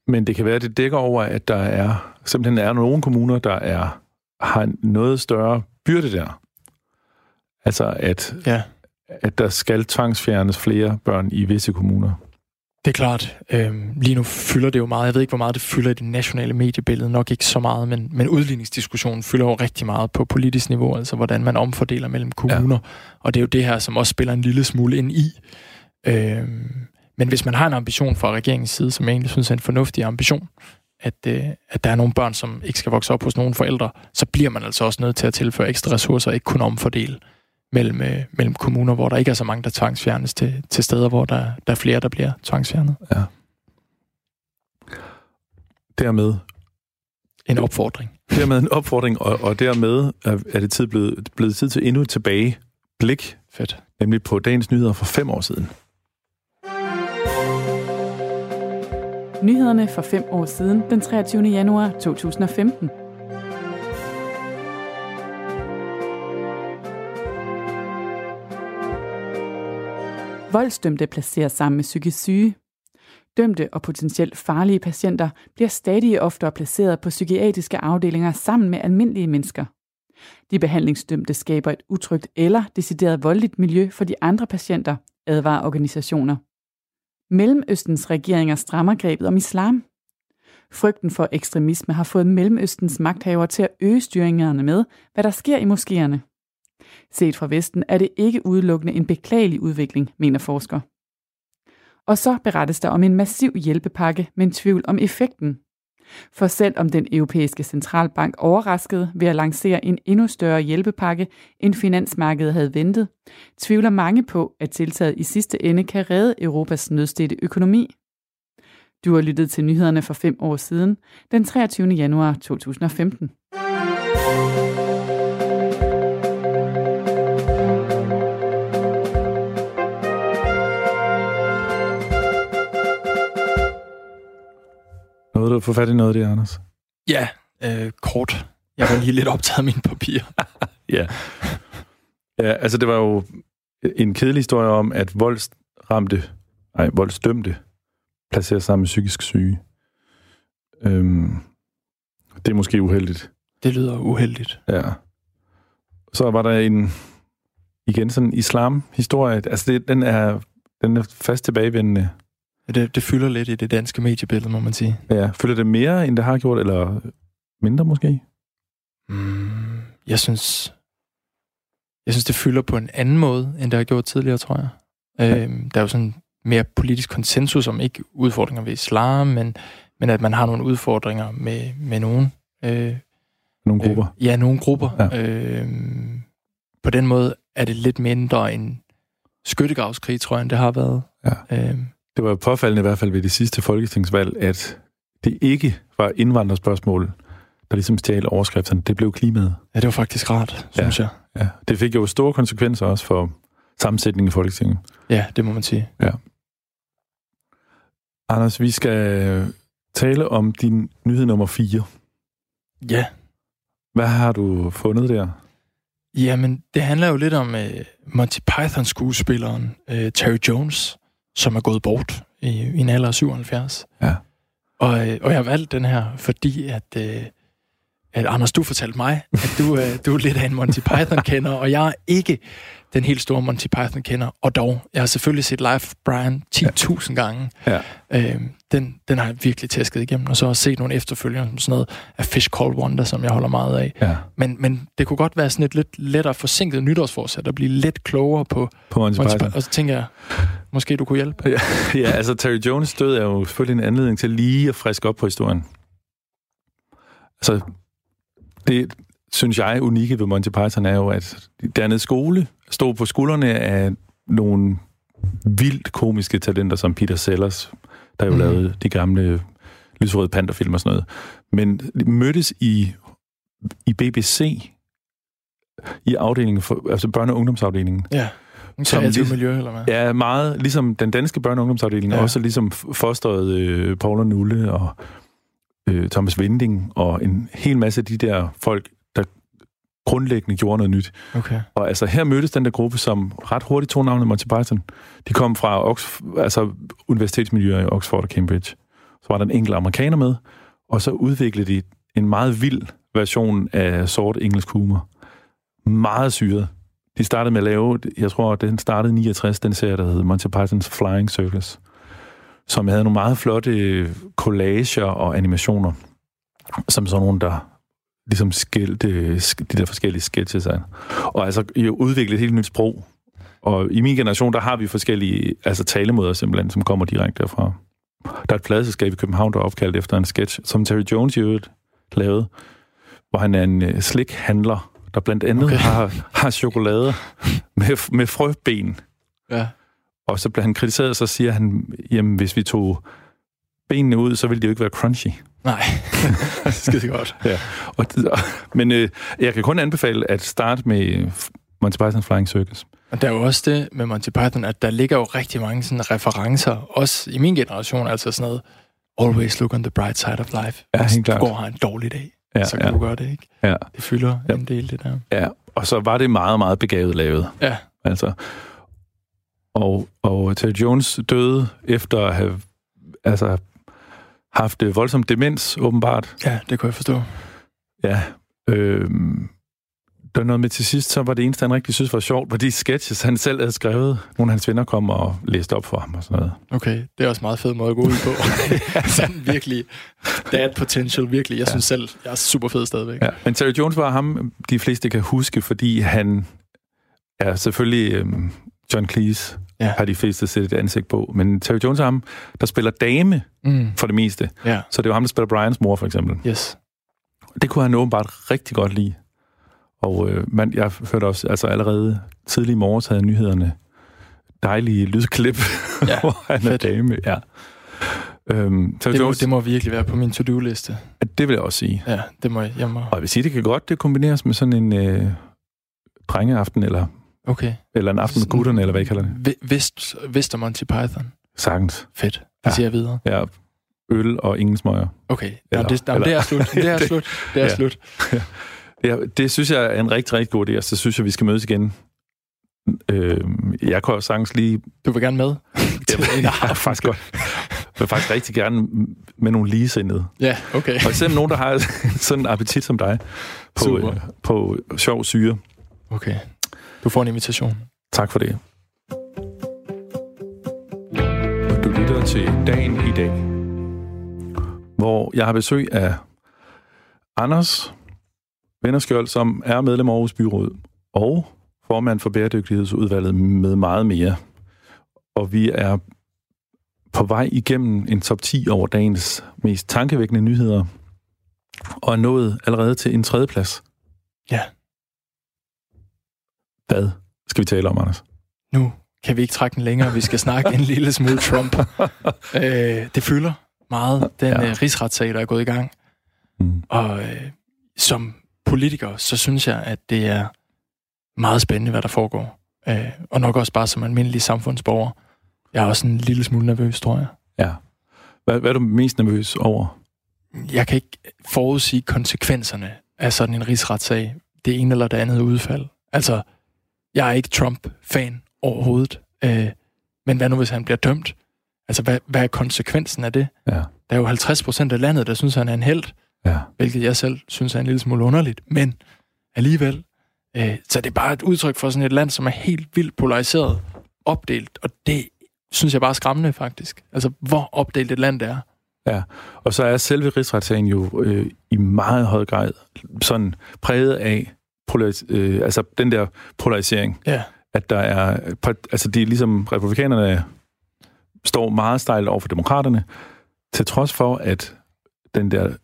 [0.08, 3.40] Men det kan være, at det dækker over, at der er simpelthen er nogle kommuner,
[3.40, 4.00] der er
[4.42, 6.42] har noget større byrde der.
[7.66, 8.62] Altså, at, ja.
[9.10, 12.14] at der skal tvangsfjernes flere børn i visse kommuner.
[12.86, 13.38] Det er klart.
[13.52, 15.06] Øhm, lige nu fylder det jo meget.
[15.06, 17.10] Jeg ved ikke, hvor meget det fylder i det nationale mediebillede.
[17.10, 21.16] Nok ikke så meget, men, men udligningsdiskussionen fylder jo rigtig meget på politisk niveau, altså
[21.16, 22.76] hvordan man omfordeler mellem kommuner.
[22.76, 22.90] Ja.
[23.20, 25.40] Og det er jo det her, som også spiller en lille smule ind i.
[26.08, 26.72] Øhm,
[27.18, 29.60] men hvis man har en ambition fra regeringens side, som jeg egentlig synes er en
[29.60, 30.48] fornuftig ambition,
[31.00, 33.90] at, øh, at der er nogle børn, som ikke skal vokse op hos nogle forældre,
[34.14, 37.20] så bliver man altså også nødt til at tilføre ekstra ressourcer, og ikke kun omfordele
[37.74, 41.10] mellem, øh, mellem kommuner, hvor der ikke er så mange, der tvangsfjernes, til, til steder,
[41.10, 42.96] hvor der, der er flere, der bliver tvangsfjernet.
[43.16, 43.24] Ja.
[45.98, 46.34] Dermed
[47.46, 48.10] en opfordring.
[48.30, 52.10] Dermed en opfordring, og, og dermed er det tid blevet, blevet tid til endnu et
[52.10, 52.58] tilbage
[53.00, 53.38] blik.
[53.52, 53.84] Fedt.
[54.00, 55.70] Nemlig på dagens nyheder for fem år siden.
[59.44, 61.44] Nyhederne for fem år siden, den 23.
[61.44, 62.90] januar 2015.
[70.54, 72.56] Voldsdømte placeres sammen med psykisk syge.
[73.38, 79.28] Dømte og potentielt farlige patienter bliver stadig oftere placeret på psykiatriske afdelinger sammen med almindelige
[79.28, 79.66] mennesker.
[80.52, 84.96] De behandlingsdømte skaber et utrygt eller decideret voldeligt miljø for de andre patienter,
[85.28, 86.36] advarer organisationer.
[87.34, 89.84] Mellemøstens regeringer strammer grebet om islam.
[90.72, 95.58] Frygten for ekstremisme har fået Mellemøstens magthavere til at øge styringerne med, hvad der sker
[95.58, 96.33] i moskéerne.
[97.14, 100.80] Set fra Vesten er det ikke udelukkende en beklagelig udvikling, mener forsker.
[102.08, 105.60] Og så berettes der om en massiv hjælpepakke, men tvivl om effekten.
[106.34, 111.28] For selv om den europæiske centralbank overraskede ved at lancere en endnu større hjælpepakke,
[111.60, 113.08] end finansmarkedet havde ventet,
[113.58, 117.96] tvivler mange på, at tiltaget i sidste ende kan redde Europas nødstedte økonomi.
[119.06, 120.98] Du har lyttet til nyhederne for fem år siden,
[121.32, 121.88] den 23.
[121.88, 123.32] januar 2015.
[135.44, 136.62] Nåede du at få fat i noget af det, Anders?
[137.10, 137.28] Ja,
[137.64, 138.46] øh, kort.
[138.78, 140.24] Jeg var lige lidt optaget af mine papirer.
[140.98, 141.08] ja.
[142.40, 143.24] Ja, altså det var jo
[143.96, 146.24] en kedelig historie om, at voldsramte,
[146.78, 147.56] nej, voldsdømte
[148.32, 149.60] placerer sammen med psykisk syge.
[150.82, 151.36] Øhm,
[152.36, 153.32] det er måske uheldigt.
[153.64, 154.60] Det lyder uheldigt.
[154.68, 154.84] Ja.
[156.14, 156.90] Så var der en,
[157.88, 159.36] igen sådan en islam-historie.
[159.36, 160.40] Altså det, den, er,
[160.82, 162.10] den er fast tilbagevendende.
[162.68, 165.00] Det, det fylder lidt i det danske mediebillede, må man sige.
[165.10, 167.00] Ja, fylder det mere, end det har gjort, eller
[167.62, 168.22] mindre måske?
[169.10, 170.74] Mm, jeg synes,
[172.06, 174.68] jeg synes, det fylder på en anden måde, end det har gjort tidligere, tror jeg.
[175.20, 175.44] Ja.
[175.44, 179.56] Øhm, der er jo sådan mere politisk konsensus om ikke udfordringer ved islam, men,
[180.00, 182.32] men at man har nogle udfordringer med, med nogen.
[182.66, 182.98] Øh,
[183.66, 184.06] nogle grupper?
[184.18, 184.90] Øh, ja, nogle grupper.
[185.00, 185.22] Ja.
[185.22, 185.68] Øh,
[186.84, 188.82] på den måde er det lidt mindre en
[189.46, 191.02] skyttegravskrig, tror jeg, end det har været.
[191.26, 191.70] Ja.
[191.70, 191.80] Øh,
[192.16, 194.78] det var påfaldende i hvert fald ved det sidste folketingsvalg, at
[195.24, 197.12] det ikke var indvandrerspørgsmål,
[197.72, 198.82] der ligesom stjal overskrifterne.
[198.82, 199.56] Det blev klimaet.
[199.76, 201.42] Ja, det var faktisk rart, synes ja, jeg.
[201.44, 203.32] Ja, det fik jo store konsekvenser også for
[203.82, 204.78] sammensætningen i Folketinget.
[205.10, 205.90] Ja, det må man sige.
[206.02, 206.12] Ja.
[208.30, 209.54] Anders, vi skal
[209.94, 211.84] tale om din nyhed nummer 4.
[212.90, 213.06] Ja.
[213.94, 215.28] Hvad har du fundet der?
[216.18, 217.62] Jamen, det handler jo lidt om uh,
[218.06, 220.98] Monty Python-skuespilleren uh, Terry Jones,
[221.36, 223.86] som er gået bort i, i en alder af 77.
[224.02, 224.16] Ja.
[224.80, 227.24] Og, øh, og jeg har valgt den her, fordi at, øh,
[228.14, 231.52] at Anders, du fortalte mig, at du, øh, du er lidt af en Monty Python-kender,
[231.52, 232.40] og jeg er ikke
[232.94, 234.36] den helt store Monty Python-kender.
[234.42, 237.14] Og dog, jeg har selvfølgelig set Live Brian 10.000 ja.
[237.14, 237.52] gange.
[237.68, 237.80] Ja.
[238.14, 238.36] Øh,
[238.72, 241.58] den, den har jeg virkelig tæsket igennem, og så har jeg set nogle efterfølgere, som
[241.58, 243.94] sådan noget af Fish Called Wonder, som jeg holder meget af.
[244.02, 244.16] Ja.
[244.38, 248.04] Men, men det kunne godt være sådan et lidt lettere forsinket nytårsforsæt, at blive lidt
[248.04, 249.52] klogere på, på Monty, Monty Python.
[249.56, 250.06] Og så tænker jeg,
[250.74, 251.50] måske du kunne hjælpe.
[251.50, 251.60] Ja,
[252.02, 255.16] ja, altså Terry Jones død er jo selvfølgelig en anledning til lige at friske op
[255.16, 255.66] på historien.
[257.42, 257.60] Altså,
[258.68, 258.94] det
[259.34, 263.92] synes jeg unikke ved Monty Python er jo, at dernede skole stod på skuldrene af
[264.28, 264.78] nogle
[265.46, 267.72] vildt komiske talenter som Peter Sellers,
[268.20, 268.38] der jo mm.
[268.38, 269.42] lavede de gamle
[270.02, 271.06] lyserøde panterfilm og sådan noget.
[271.52, 272.94] Men mødtes i,
[273.86, 274.70] i BBC,
[276.06, 278.06] i afdelingen for, altså børne- og ungdomsafdelingen.
[278.12, 278.30] Ja.
[278.84, 279.84] Som ligesom, miljø, eller hvad?
[279.88, 280.62] Ja, meget.
[280.62, 282.22] Ligesom den danske børne- og ungdomsafdeling, ja.
[282.22, 284.96] også ligesom fosteret øh, Paul og Nulle og
[285.90, 289.24] øh, Thomas Vinding og en hel masse af de der folk, der
[290.06, 291.14] grundlæggende gjorde noget nyt.
[291.36, 291.62] Okay.
[291.76, 294.84] Og altså her mødtes den der gruppe, som ret hurtigt tog navnet Monty Python.
[295.28, 296.70] De kom fra Oxford, altså
[297.08, 298.76] universitetsmiljøer i Oxford og Cambridge.
[299.22, 300.36] Så var der en enkelt amerikaner med,
[300.90, 301.82] og så udviklede de
[302.16, 302.82] en meget vild
[303.16, 305.10] version af sort engelsk humor.
[305.90, 306.68] Meget syret.
[307.18, 310.24] De startede med at lave, jeg tror, den startede i 69, den serie, der hed
[310.24, 311.80] Monty Python's Flying Circus,
[312.68, 315.92] som havde nogle meget flotte collager og animationer,
[316.90, 317.70] som sådan nogle, der
[318.28, 320.80] ligesom skilte de der forskellige sketches af.
[321.26, 323.06] Og altså jo udviklet et helt nyt sprog.
[323.62, 327.72] Og i min generation, der har vi forskellige altså talemåder simpelthen, som kommer direkte derfra.
[328.24, 331.38] Der er et pladselskab i København, der er opkaldt efter en sketch, som Terry Jones
[331.38, 331.72] i øvrigt
[332.16, 332.48] lavede,
[333.30, 335.76] hvor han er en uh, slikhandler, der blandt andet okay.
[335.76, 337.14] har, har chokolade
[337.76, 339.00] med, med frøben.
[339.52, 339.68] Ja.
[340.28, 343.04] Og så bliver han kritiseret, og så siger han, jamen hvis vi tog
[343.90, 345.28] benene ud, så ville de jo ikke være crunchy.
[345.64, 345.82] Nej,
[346.72, 347.36] skide godt.
[347.46, 347.58] ja.
[347.98, 348.06] Og,
[348.74, 349.10] men øh,
[349.40, 351.32] jeg kan kun anbefale at starte med
[351.82, 352.86] Monty Python Flying Circus.
[353.12, 355.84] Og der er jo også det med Monty Python, at der ligger jo rigtig mange
[355.84, 358.62] sådan referencer, også i min generation, altså sådan noget,
[359.22, 360.86] always look on the bright side of life.
[360.96, 361.42] Ja, helt klart.
[361.42, 362.92] du går har en dårlig dag, ja, så kan ja.
[362.92, 363.48] du gøre det, ikke?
[363.64, 363.76] Ja.
[363.96, 364.54] Det fylder ja.
[364.54, 365.20] en del, det der.
[365.32, 367.50] Ja, og så var det meget, meget begavet lavet.
[367.62, 367.78] Ja.
[368.06, 368.32] Altså,
[369.76, 372.62] og, og Terry Jones døde efter at have
[373.24, 373.58] altså,
[374.54, 376.36] haft voldsom demens, åbenbart.
[376.46, 377.22] Ja, det kunne jeg forstå.
[378.04, 378.22] Ja.
[378.70, 379.10] Øh,
[380.36, 382.52] der var noget med til sidst, så var det eneste, han rigtig synes var sjovt,
[382.52, 384.20] var de sketches, han selv havde skrevet.
[384.38, 386.54] Nogle af hans venner kom og læste op for ham og sådan noget.
[386.72, 388.30] Okay, det er også meget fed måde at gå ud på.
[389.18, 389.84] sådan virkelig
[390.52, 391.58] dad potential, virkelig.
[391.58, 391.72] Jeg ja.
[391.72, 393.22] synes selv, jeg er super fed stadigvæk.
[393.22, 393.30] Ja.
[393.46, 396.48] Men Terry Jones var ham, de fleste kan huske, fordi han
[397.40, 398.52] er selvfølgelig øhm,
[398.94, 399.94] John Cleese, ja.
[399.98, 401.32] har de fleste set et ansigt på.
[401.36, 402.24] Men Terry Jones er ham,
[402.62, 403.88] der spiller dame mm.
[403.98, 404.50] for det meste.
[404.66, 404.82] Ja.
[404.90, 406.50] Så det var ham, der spiller Brians mor, for eksempel.
[406.50, 406.78] Yes.
[407.62, 409.14] Det kunne han åbenbart rigtig godt lide.
[410.02, 413.74] Og øh, man, jeg hørte også, altså allerede tidlig i morges havde nyhederne
[414.64, 415.58] dejlige lydklip,
[416.08, 417.18] ja, hvor han er dame.
[417.26, 417.36] Ja.
[418.52, 420.98] Øhm, det, må, det må virkelig være på min to-do-liste.
[421.38, 422.04] Det vil jeg også sige.
[422.08, 422.74] Ja, det må jeg.
[422.80, 423.00] jeg må...
[423.00, 425.32] Og jeg vil sige, det kan godt det kombineres med sådan en øh,
[426.28, 427.06] drengeaften, eller,
[427.48, 427.74] okay.
[427.96, 429.56] eller en aften med gutterne, eller hvad I kalder det.
[429.62, 431.32] Vist, Vist Monty Python.
[431.58, 432.08] Sagtens.
[432.16, 432.34] Fedt.
[432.34, 432.76] Det ja.
[432.76, 433.20] siger jeg videre.
[433.26, 433.44] Ja,
[434.12, 435.08] øl og ingen smøger.
[435.30, 436.72] Okay, eller, det, eller, det er slut.
[436.74, 437.26] Det er slut.
[437.54, 437.76] Det er ja.
[437.76, 437.98] slut.
[439.04, 441.32] Ja, det synes jeg er en rigtig, rigtig god idé, og så synes jeg, vi
[441.32, 441.94] skal mødes igen.
[443.10, 443.42] Øh,
[443.82, 444.82] jeg kan også sagtens lige...
[445.06, 445.46] Du vil gerne med?
[446.10, 447.18] jeg, ja, faktisk godt.
[447.34, 448.88] Jeg vil faktisk rigtig gerne
[449.38, 450.26] med nogle ligesindede.
[450.40, 450.96] Ja, okay.
[451.06, 451.78] Og eksempel nogen, der har
[452.18, 453.20] sådan en appetit som dig
[453.76, 455.58] på, øh, på sjov syre.
[456.10, 456.36] Okay.
[457.04, 457.78] Du får en invitation.
[458.12, 458.58] Tak for det.
[461.84, 463.32] Du lytter til Dagen i dag,
[464.98, 466.14] hvor jeg har besøg af
[467.38, 467.94] Anders
[468.84, 470.78] Vennerskjold, som er medlem af Aarhus Byråd
[471.14, 471.46] og
[471.88, 474.36] formand for Bæredygtighedsudvalget med meget mere.
[475.36, 475.98] Og vi er
[477.14, 480.86] på vej igennem en top 10 over dagens mest tankevækkende nyheder,
[481.96, 483.84] og er nået allerede til en tredje plads.
[484.52, 484.62] Ja.
[486.88, 487.10] Hvad
[487.48, 488.24] skal vi tale om, Anders?
[488.74, 488.92] Nu
[489.24, 490.14] kan vi ikke trække den længere.
[490.14, 491.76] Vi skal snakke en lille smule Trump.
[492.56, 492.62] øh,
[493.16, 493.54] det fylder
[493.90, 494.72] meget, den ja.
[494.72, 495.92] uh, rigsretssag, der er gået i gang.
[496.60, 496.84] Mm.
[496.90, 497.50] Og øh,
[497.98, 500.48] som politiker, så synes jeg, at det er
[501.40, 502.60] meget spændende, hvad der foregår.
[502.88, 505.12] Øh, og nok også bare som almindelig samfundsborger.
[505.74, 507.28] Jeg er også en lille smule nervøs, tror jeg.
[507.60, 507.72] Ja.
[508.46, 510.00] Hvad, hvad er du mest nervøs over?
[510.74, 514.36] Jeg kan ikke forudsige konsekvenserne af sådan en rigsretssag.
[514.66, 515.86] Det ene eller det andet udfald.
[516.14, 516.42] Altså,
[517.16, 519.20] jeg er ikke Trump-fan overhovedet.
[519.44, 519.68] Øh,
[520.26, 521.36] men hvad nu, hvis han bliver dømt?
[521.88, 523.48] Altså, hvad, hvad er konsekvensen af det?
[523.68, 523.82] Ja.
[524.10, 526.04] Der er jo 50 procent af landet, der synes, han er en held.
[526.46, 526.60] Ja.
[526.78, 528.62] Hvilket jeg selv synes er en lille smule underligt.
[528.68, 528.94] Men
[529.56, 530.04] alligevel.
[530.58, 533.16] Øh, så det er bare et udtryk for sådan et land, som er helt vildt
[533.16, 533.82] polariseret,
[534.26, 534.80] opdelt.
[534.82, 535.30] Og det
[535.72, 537.04] synes jeg bare er skræmmende, faktisk.
[537.12, 538.58] Altså, hvor opdelt et land det er.
[539.08, 539.22] Ja,
[539.64, 542.72] og så er selve rigsretssagen jo øh, i meget høj grad
[543.22, 544.54] sådan præget af
[544.92, 546.28] polaris- øh, altså den der
[546.58, 547.22] polarisering.
[547.28, 547.44] Ja.
[547.74, 548.38] At der er,
[548.92, 550.44] altså det er ligesom republikanerne
[551.46, 553.04] står meget stejlt over for demokraterne,
[553.74, 554.76] til trods for, at
[555.36, 555.76] den der,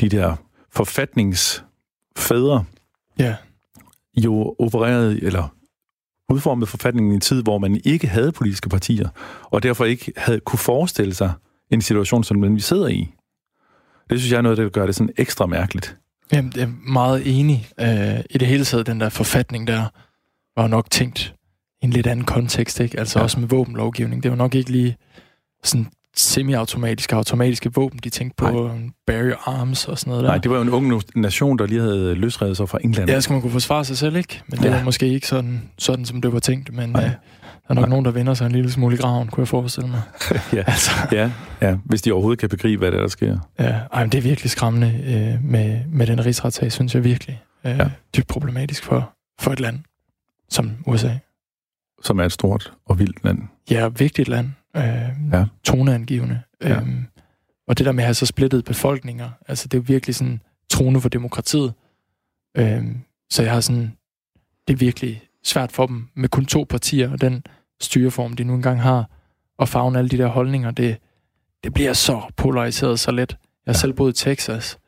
[0.00, 0.36] de der
[0.72, 2.64] forfatningsfædre
[3.18, 3.36] ja.
[4.16, 5.48] jo opererede, eller
[6.30, 9.08] udformet forfatningen i en tid, hvor man ikke havde politiske partier,
[9.44, 11.32] og derfor ikke havde kunne forestille sig
[11.70, 13.14] en situation, som den vi sidder i.
[14.10, 15.96] Det synes jeg er noget, der gør det sådan ekstra mærkeligt.
[16.32, 17.68] Jamen, jeg er meget enig.
[17.80, 19.88] Øh, I det hele taget, den der forfatning der,
[20.56, 21.34] var nok tænkt
[21.82, 22.98] i en lidt anden kontekst, ikke?
[22.98, 23.22] Altså ja.
[23.22, 24.22] også med våbenlovgivning.
[24.22, 24.96] Det var nok ikke lige
[25.64, 27.98] sådan semi-automatiske, automatiske våben.
[28.04, 28.90] De tænkte på Nej.
[29.06, 30.30] barrier arms og sådan noget der.
[30.30, 33.10] Nej, det var jo en ung nation, der lige havde løsredet sig fra England.
[33.10, 34.42] Ja, skal man kunne forsvare sig selv, ikke?
[34.46, 34.76] Men det ja.
[34.76, 36.72] var måske ikke sådan, sådan som det var tænkt.
[36.72, 37.10] Men øh,
[37.68, 37.88] der er nok Nej.
[37.88, 40.02] nogen, der vender sig en lille smule i graven, kunne jeg forestille mig.
[40.52, 40.64] ja.
[40.66, 40.90] Altså.
[41.12, 43.38] ja, ja, hvis de overhovedet kan begribe, hvad det er, der sker.
[43.58, 47.42] Ja, ej, men det er virkelig skræmmende øh, med, med den rigsretssag, synes jeg virkelig.
[47.64, 47.90] Øh, ja.
[48.16, 49.78] Dybt problematisk for, for et land
[50.50, 51.10] som USA.
[52.02, 53.38] Som er et stort og vildt land.
[53.70, 54.82] Ja, vigtigt land øh,
[55.32, 55.44] ja.
[55.64, 56.40] toneangivende.
[56.62, 56.76] Ja.
[56.76, 57.06] Øhm,
[57.68, 60.40] og det der med at have så splittet befolkninger, altså det er virkelig sådan
[60.70, 61.72] trone for demokratiet.
[62.56, 62.98] Øhm,
[63.30, 63.96] så jeg har sådan,
[64.68, 67.44] det er virkelig svært for dem med kun to partier og den
[67.80, 69.10] styreform, de nu engang har,
[69.58, 70.96] og fagne alle de der holdninger, det,
[71.64, 73.30] det bliver så polariseret så let.
[73.30, 73.72] Jeg ja.
[73.72, 74.78] selv boet i Texas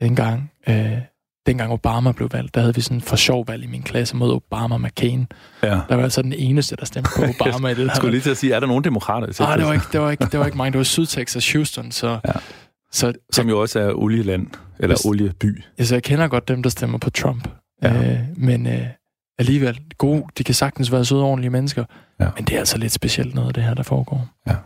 [0.00, 0.98] en gang, øh,
[1.46, 4.32] dengang Obama blev valgt, der havde vi sådan for sjov valg i min klasse mod
[4.32, 5.26] Obama og McCain.
[5.62, 5.80] Ja.
[5.88, 7.86] Der var altså den eneste, der stemte på Obama i det.
[7.86, 9.44] Jeg skulle lige til at sige, er der nogen demokrater?
[9.44, 10.72] Nej, det var ikke, det var ikke, det var ikke mange.
[10.72, 12.18] Det var Sydtexas, Houston, så...
[12.26, 12.32] Ja.
[12.92, 14.46] så Som jo også er olieland,
[14.78, 15.62] eller hvis, olieby.
[15.78, 17.48] Ja, så jeg kender godt dem, der stemmer på Trump.
[17.82, 18.12] Ja.
[18.12, 18.86] Øh, men øh,
[19.38, 21.84] alligevel, gode, de kan sagtens være søde ordentlige mennesker.
[22.20, 22.28] Ja.
[22.36, 24.28] Men det er altså lidt specielt noget af det her, der foregår.
[24.46, 24.56] Ja.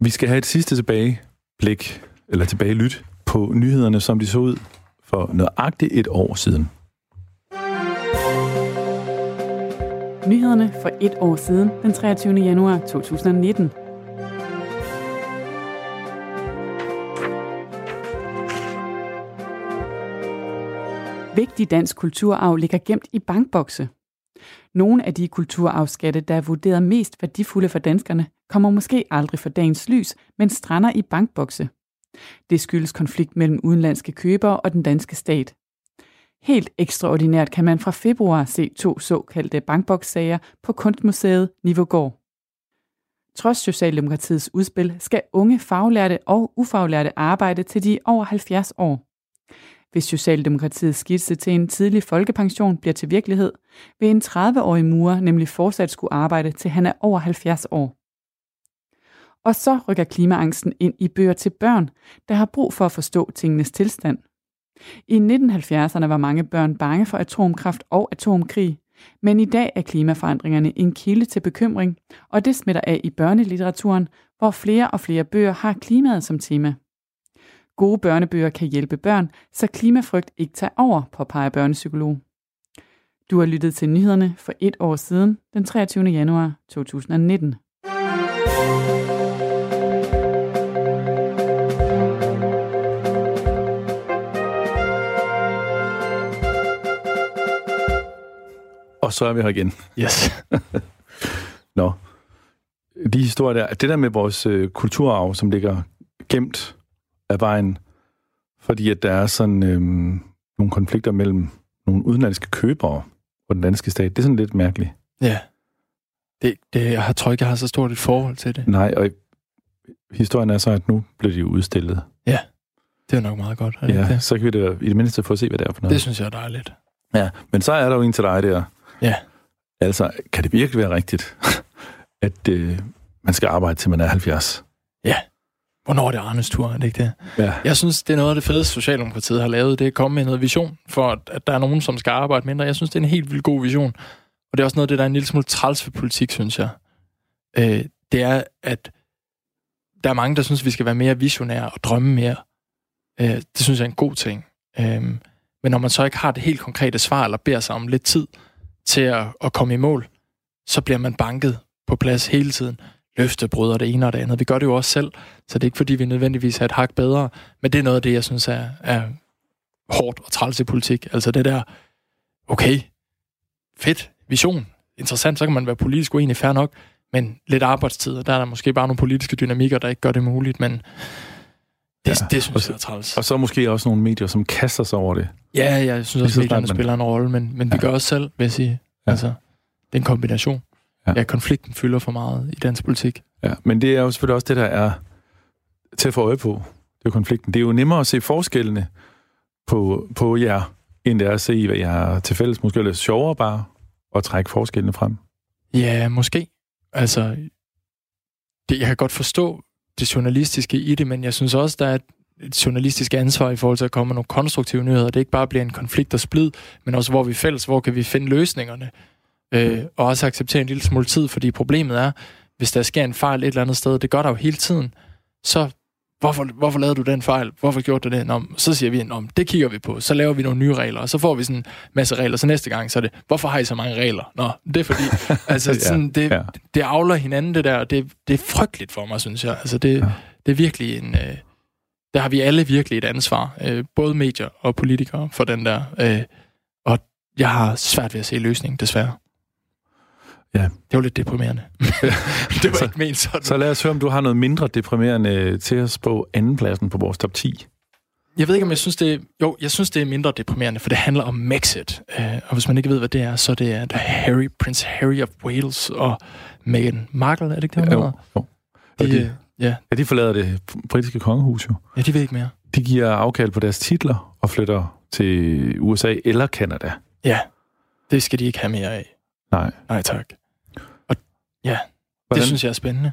[0.00, 4.56] Vi skal have et sidste tilbageblik, eller tilbage lyt på nyhederne, som de så ud
[5.04, 6.70] for nøjagtigt et år siden.
[10.26, 12.34] Nyhederne for et år siden, den 23.
[12.34, 13.70] januar 2019.
[21.36, 23.88] Vigtig dansk kulturarv ligger gemt i bankbokse.
[24.74, 29.48] Nogle af de kulturarvsskatte, der er vurderet mest værdifulde for danskerne, kommer måske aldrig for
[29.48, 31.68] dagens lys, men strander i bankbokse.
[32.50, 35.54] Det skyldes konflikt mellem udenlandske købere og den danske stat.
[36.42, 42.20] Helt ekstraordinært kan man fra februar se to såkaldte bankbokssager på Kunstmuseet Nivogård.
[43.36, 49.13] Trods Socialdemokratiets udspil skal unge faglærte og ufaglærte arbejde til de over 70 år.
[49.94, 53.52] Hvis Socialdemokratiets skitse til en tidlig folkepension bliver til virkelighed,
[54.00, 57.96] vil en 30-årig murer nemlig fortsat skulle arbejde til han er over 70 år.
[59.44, 61.90] Og så rykker klimaangsten ind i bøger til børn,
[62.28, 64.18] der har brug for at forstå tingenes tilstand.
[65.08, 68.78] I 1970'erne var mange børn bange for atomkraft og atomkrig,
[69.22, 71.96] men i dag er klimaforandringerne en kilde til bekymring,
[72.30, 76.74] og det smitter af i børnelitteraturen, hvor flere og flere bøger har klimaet som tema.
[77.76, 82.18] Gode børnebøger kan hjælpe børn, så klimafrygt ikke tager over, påpeger børnepsykolog.
[83.30, 86.04] Du har lyttet til nyhederne for et år siden, den 23.
[86.04, 87.54] januar 2019.
[99.02, 99.72] Og så er vi her igen.
[99.98, 100.44] Yes.
[101.76, 101.92] Nå.
[103.12, 105.82] De historier der, det der med vores øh, kulturarv, som ligger
[106.28, 106.73] gemt
[107.30, 107.78] af vejen,
[108.60, 109.80] fordi at der er sådan øh,
[110.58, 111.48] nogle konflikter mellem
[111.86, 113.02] nogle udenlandske købere
[113.48, 114.90] og den danske stat, det er sådan lidt mærkeligt.
[115.20, 115.38] Ja.
[116.42, 118.68] Det, det, jeg tror ikke, jeg har så stort et forhold til det.
[118.68, 119.10] Nej, og
[120.10, 122.02] historien er så, at nu bliver de jo udstillet.
[122.26, 122.38] Ja,
[123.10, 123.76] det er nok meget godt.
[123.80, 124.22] Er det ja, det?
[124.22, 125.92] så kan vi da i det mindste få at se, hvad det er for noget.
[125.92, 126.72] Det synes jeg er dejligt.
[127.14, 128.62] Ja, men så er der jo en til dig der,
[129.02, 129.14] Ja.
[129.80, 131.36] Altså, kan det virkelig være rigtigt,
[132.26, 132.78] at øh,
[133.22, 134.64] man skal arbejde til man er 70?
[135.04, 135.16] Ja.
[135.84, 137.12] Hvornår er det Arnes tur, er det ikke det?
[137.38, 137.52] Ja.
[137.64, 139.78] Jeg synes, det er noget af det fedeste, Socialdemokratiet har lavet.
[139.78, 142.46] Det er at komme med noget vision for, at, der er nogen, som skal arbejde
[142.46, 142.64] mindre.
[142.64, 143.96] Jeg synes, det er en helt vildt god vision.
[144.52, 146.30] Og det er også noget af det, der er en lille smule træls for politik,
[146.32, 146.68] synes jeg.
[147.58, 148.90] Øh, det er, at
[150.04, 152.36] der er mange, der synes, vi skal være mere visionære og drømme mere.
[153.20, 154.44] Øh, det synes jeg er en god ting.
[154.78, 155.02] Øh,
[155.62, 158.04] men når man så ikke har det helt konkrete svar, eller beder sig om lidt
[158.04, 158.26] tid,
[158.86, 160.08] til at, at komme i mål,
[160.66, 162.80] så bliver man banket på plads hele tiden.
[163.16, 164.40] Løftebrud og det ene og det andet.
[164.40, 165.12] Vi gør det jo også selv,
[165.48, 167.28] så det er ikke fordi, vi nødvendigvis er et hak bedre,
[167.62, 169.02] men det er noget af det, jeg synes er, er
[169.88, 171.06] hårdt og træls i politik.
[171.12, 171.62] Altså det der,
[172.48, 172.80] okay,
[173.78, 174.66] fedt, vision,
[174.98, 176.72] interessant, så kan man være politisk uenig, fair nok,
[177.12, 180.12] men lidt arbejdstid, og der er der måske bare nogle politiske dynamikker, der ikke gør
[180.12, 180.82] det muligt, men
[182.04, 182.26] det, ja.
[182.30, 183.16] det synes jeg er træls.
[183.16, 185.28] Og så måske også nogle medier, som kaster sig over det.
[185.54, 187.74] Ja, jeg synes også, at medierne spiller en rolle, men, men ja.
[187.74, 188.80] vi gør også selv, vil jeg sige.
[189.06, 189.10] Ja.
[189.10, 190.62] Altså, det er en kombination.
[191.06, 191.12] Ja.
[191.16, 193.22] ja, konflikten fylder for meget i dansk politik.
[193.42, 194.92] Ja, men det er jo selvfølgelig også det, der er
[195.98, 196.62] til at få øje på.
[196.98, 197.54] Det er konflikten.
[197.54, 198.86] Det er jo nemmere at se forskellene
[199.66, 200.74] på, på jer,
[201.04, 202.62] end det er at se, hvad jeg har til fælles.
[202.62, 203.64] Måske lidt sjovere bare
[204.16, 205.16] at trække forskellene frem?
[205.74, 206.46] Ja, måske.
[206.92, 207.36] Altså,
[208.68, 209.62] det, jeg kan godt forstå
[209.98, 211.98] det journalistiske i det, men jeg synes også, der er
[212.40, 215.10] et journalistisk ansvar i forhold til at komme med nogle konstruktive nyheder.
[215.10, 216.50] Det ikke bare bliver en konflikt og splid,
[216.84, 218.90] men også hvor vi er fælles, hvor kan vi finde løsningerne.
[219.54, 222.12] Øh, og også acceptere en lille smule tid, fordi problemet er,
[222.56, 224.94] hvis der sker en fejl et eller andet sted, det gør der jo hele tiden,
[225.44, 225.70] så
[226.20, 227.50] hvorfor, hvorfor lavede du den fejl?
[227.60, 228.26] Hvorfor gjorde du det?
[228.26, 230.00] Nå, så siger vi, om det kigger vi på.
[230.00, 232.36] Så laver vi nogle nye regler, og så får vi sådan en masse regler.
[232.36, 234.32] Så næste gang, så er det, hvorfor har I så mange regler?
[234.34, 235.02] Nå, det er fordi,
[235.48, 236.42] altså, sådan, det, ja.
[236.74, 239.56] det avler hinanden, det der, og det, det er frygteligt for mig, synes jeg.
[239.58, 240.06] Altså, det, ja.
[240.46, 241.14] det er virkelig en...
[241.14, 241.36] Øh,
[242.14, 245.82] der har vi alle virkelig et ansvar, øh, både medier og politikere, for den der.
[246.00, 246.22] Øh,
[246.86, 246.98] og
[247.38, 249.12] jeg har svært ved at se løsningen, desværre.
[250.54, 250.62] Ja.
[250.62, 251.62] Det var lidt deprimerende.
[252.62, 253.42] det var så, ikke ment sådan.
[253.42, 256.98] Så lad os høre, om du har noget mindre deprimerende til os på andenpladsen på
[256.98, 257.66] vores top 10.
[258.36, 259.18] Jeg ved ikke, om jeg synes, det er...
[259.42, 262.02] Jo, jeg synes, det er mindre deprimerende, for det handler om Mexit.
[262.18, 264.86] Uh, og hvis man ikke ved, hvad det er, så det er det Harry, Prince
[264.86, 266.18] Harry of Wales og
[266.64, 268.44] Meghan Markle, er det ikke det, hun jo, jo.
[268.98, 269.74] De, de, ja.
[269.92, 271.74] ja, de forlader det britiske kongehus jo.
[271.96, 272.48] Ja, de ved ikke mere.
[272.74, 276.92] De giver afkald på deres titler og flytter til USA eller Kanada.
[277.24, 277.38] Ja,
[278.10, 279.16] det skal de ikke have mere af.
[279.52, 279.70] Nej.
[279.88, 280.32] Nej, tak.
[281.64, 281.78] Ja,
[282.26, 282.40] Hvordan?
[282.40, 283.12] det synes jeg er spændende.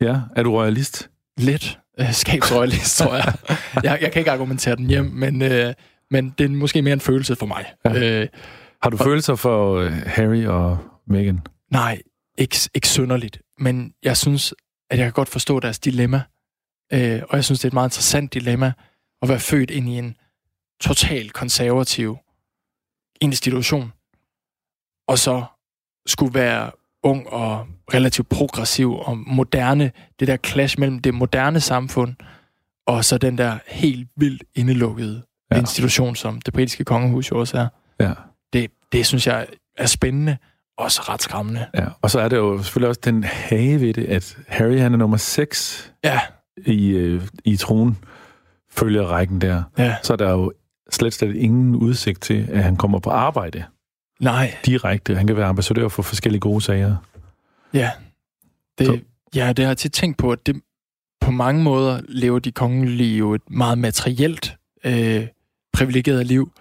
[0.00, 1.10] Ja, er du royalist?
[1.38, 1.78] Lidt.
[2.00, 3.34] Øh, skabsroyalist, tror jeg.
[3.84, 3.98] jeg.
[4.00, 5.74] Jeg kan ikke argumentere den hjem, men, øh,
[6.10, 7.74] men det er måske mere en følelse for mig.
[7.84, 8.20] Ja.
[8.22, 8.28] Øh,
[8.82, 11.40] Har du og, følelser for øh, Harry og Meghan?
[11.70, 12.02] Nej,
[12.38, 13.38] ikke, ikke synderligt.
[13.58, 14.54] Men jeg synes,
[14.90, 16.22] at jeg kan godt forstå deres dilemma.
[16.92, 18.72] Øh, og jeg synes, det er et meget interessant dilemma
[19.22, 20.16] at være født ind i en
[20.80, 22.18] total konservativ
[23.20, 23.92] institution,
[25.08, 25.44] og så
[26.06, 26.70] skulle være
[27.04, 32.14] ung og relativt progressiv og moderne, det der clash mellem det moderne samfund
[32.86, 35.58] og så den der helt vildt indelukkede ja.
[35.58, 37.68] institution, som det britiske kongehus jo også er.
[38.00, 38.12] Ja.
[38.52, 39.46] Det, det synes jeg
[39.78, 40.36] er spændende,
[40.78, 41.66] og også ret skræmmende.
[41.74, 44.92] Ja, og så er det jo selvfølgelig også den hage ved det, at Harry han
[44.92, 46.20] er nummer 6 ja.
[46.56, 47.98] i, øh, i tronen
[48.70, 49.62] følger rækken der.
[49.78, 49.96] Ja.
[50.02, 50.52] Så er der jo
[50.90, 53.64] slet slet ingen udsigt til, at han kommer på arbejde.
[54.20, 54.56] Nej.
[54.66, 55.16] Direkte.
[55.16, 56.96] Han kan være ambassadør for forskellige gode sager.
[57.74, 57.90] Ja.
[58.78, 59.04] Det,
[59.34, 60.62] ja, det har jeg tit tænkt på, at det,
[61.20, 65.26] på mange måder lever de kongelige jo et meget materielt øh,
[65.72, 66.52] privilegeret liv.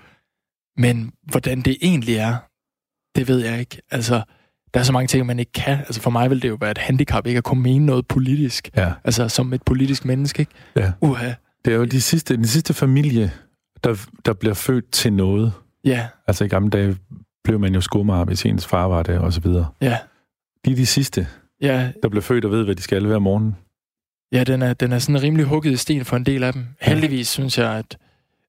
[0.77, 2.37] Men hvordan det egentlig er,
[3.15, 3.81] det ved jeg ikke.
[3.91, 4.23] Altså,
[4.73, 5.77] der er så mange ting, man ikke kan.
[5.77, 8.69] Altså for mig vil det jo være et handicap, ikke at kunne mene noget politisk.
[8.75, 8.93] Ja.
[9.03, 10.51] Altså som et politisk menneske, ikke?
[10.75, 10.91] Ja.
[11.01, 11.33] Uha.
[11.65, 13.31] Det er jo de sidste, den sidste familie,
[13.83, 15.53] der, der bliver født til noget.
[15.85, 16.07] Ja.
[16.27, 16.97] Altså i gamle dage
[17.43, 19.67] blev man jo skummer, hvis ens far var det, og så videre.
[19.81, 19.97] Ja.
[20.65, 21.27] De er de sidste,
[21.61, 21.91] ja.
[22.03, 23.55] der bliver født og ved, hvad de skal hver morgen.
[24.31, 26.65] Ja, den er, den er sådan rimelig hugget i sten for en del af dem.
[26.81, 26.89] Ja.
[26.89, 27.97] Heldigvis synes jeg, at,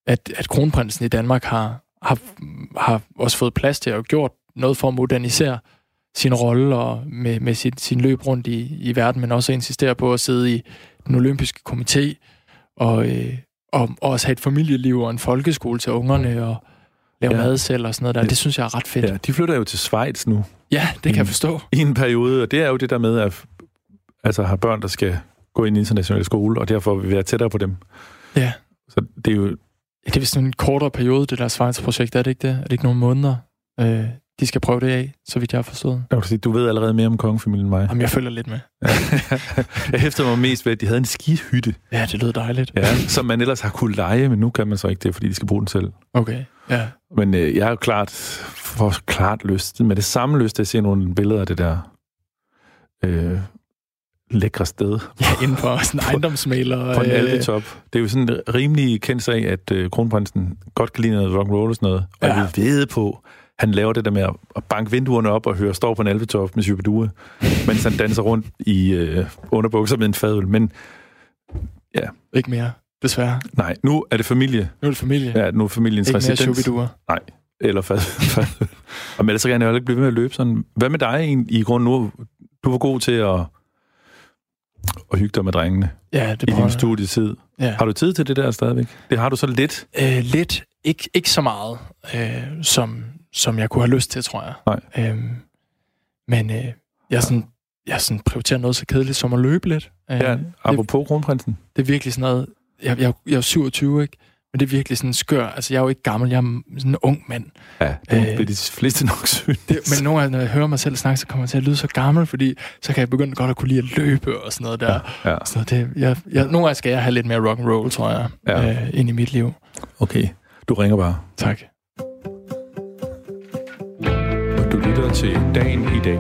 [0.06, 2.18] at, at kronprinsen i Danmark har, har,
[2.80, 5.58] har også fået plads til at gjort noget for at modernisere
[6.16, 9.94] sin rolle og med, med sin, sin løb rundt i, i verden, men også insistere
[9.94, 10.62] på at sidde i
[11.06, 12.14] den olympiske komité
[12.76, 13.38] og, øh,
[13.72, 16.56] og, og også have et familieliv og en folkeskole til ungerne og,
[17.20, 17.42] lave ja.
[17.42, 18.20] mad selv og sådan noget der.
[18.20, 19.06] Det, det synes jeg er ret fedt.
[19.06, 20.44] Ja, de flytter jo til Schweiz nu.
[20.70, 21.60] Ja, det kan jeg forstå.
[21.72, 23.44] I en periode, og det er jo det der med, at
[24.24, 25.18] altså, har børn, der skal
[25.54, 27.76] gå ind i international skole, og derfor vil vi være tættere på dem.
[28.36, 28.52] Ja.
[28.88, 29.46] Så det er jo...
[29.46, 32.50] Ja, det er vist en kortere periode, det der Schweiz-projekt, er det ikke det?
[32.50, 33.36] Er det ikke nogle måneder,
[33.80, 34.04] øh,
[34.40, 36.04] de skal prøve det af, så vidt jeg har forstået?
[36.44, 37.86] Du ved allerede mere om kongefamilien end mig.
[37.88, 38.58] Jamen, jeg følger lidt med.
[39.92, 41.74] jeg hæfter mig mest ved, at de havde en skihytte.
[41.92, 42.72] Ja, det lød dejligt.
[42.76, 45.28] Ja, som man ellers har kunne lege, men nu kan man så ikke det, fordi
[45.28, 45.92] de skal bruge den selv.
[46.14, 46.88] Okay, ja.
[47.16, 48.10] Men øh, jeg jo klart,
[48.56, 51.94] for klart lyst, med det samme lyst til at se nogle billeder af det der
[53.04, 53.38] øh,
[54.30, 54.98] lækre sted.
[55.20, 56.94] Ja, inden for sådan en ejendomsmaler.
[56.94, 57.62] På en øh, alvetop.
[57.92, 61.34] Det er jo sådan en rimelig kendt sag, at øh, kronprinsen godt kan lide noget
[61.36, 62.06] rock roll og sådan noget.
[62.20, 62.34] Og ja.
[62.34, 63.24] jeg vil vide på,
[63.58, 64.22] han laver det der med
[64.56, 67.08] at banke vinduerne op og høre står på en alvetop med Shubidua,
[67.66, 70.48] mens han danser rundt i øh, underbukser med en fadøl.
[70.48, 70.72] Men
[71.94, 72.08] ja.
[72.32, 73.40] Ikke mere, desværre.
[73.52, 74.70] Nej, nu er det familie.
[74.82, 75.32] Nu er det familie.
[75.44, 76.58] Ja, nu er familiens ikke residens.
[76.58, 77.18] Ikke mere Nej,
[77.60, 78.02] eller fadøl.
[79.18, 80.64] og men ellers kan jeg ikke blive ved med at løbe sådan.
[80.76, 82.10] Hvad med dig i, i grund nu?
[82.64, 83.40] Du var god til at,
[85.12, 85.90] at hygge dig med drengene.
[86.12, 87.36] Ja, det I din studietid.
[87.60, 87.70] Ja.
[87.70, 88.86] Har du tid til det der stadigvæk?
[89.10, 89.86] Det har du så lidt?
[90.02, 90.64] Øh, lidt.
[90.88, 91.78] Ik- ikke så meget,
[92.14, 93.04] øh, som,
[93.34, 94.54] som jeg kunne have lyst til, tror jeg.
[94.66, 95.10] Nej.
[95.10, 95.30] Øhm,
[96.28, 96.64] men øh,
[97.10, 97.44] jeg, sådan,
[97.86, 99.92] jeg sådan prioriterer noget så kedeligt som at løbe lidt.
[100.10, 101.58] Øh, ja, apropos det, kronprinsen.
[101.76, 102.46] Det er virkelig sådan noget...
[102.82, 104.16] Jeg, jeg, jeg er 27, ikke?
[104.52, 105.46] Men det er virkelig sådan skør.
[105.46, 107.44] Altså, jeg er jo ikke gammel, jeg er sådan en ung mand.
[107.80, 109.58] Ja, det øh, de fleste nok synes.
[109.58, 111.62] Det, men nogle gange, når jeg hører mig selv snakke, så kommer jeg til at
[111.64, 114.52] lyde så gammel, fordi så kan jeg begynde godt at kunne lide at løbe og
[114.52, 115.00] sådan noget der.
[115.24, 115.36] Ja, ja.
[115.44, 118.10] Så det, jeg, jeg, nogle gange skal jeg have lidt mere rock and roll, tror
[118.10, 118.70] jeg, ja.
[118.70, 119.52] øh, ind i mit liv.
[119.98, 120.28] Okay,
[120.68, 121.18] du ringer bare.
[121.36, 121.60] Tak.
[125.14, 126.18] Til dagen i dag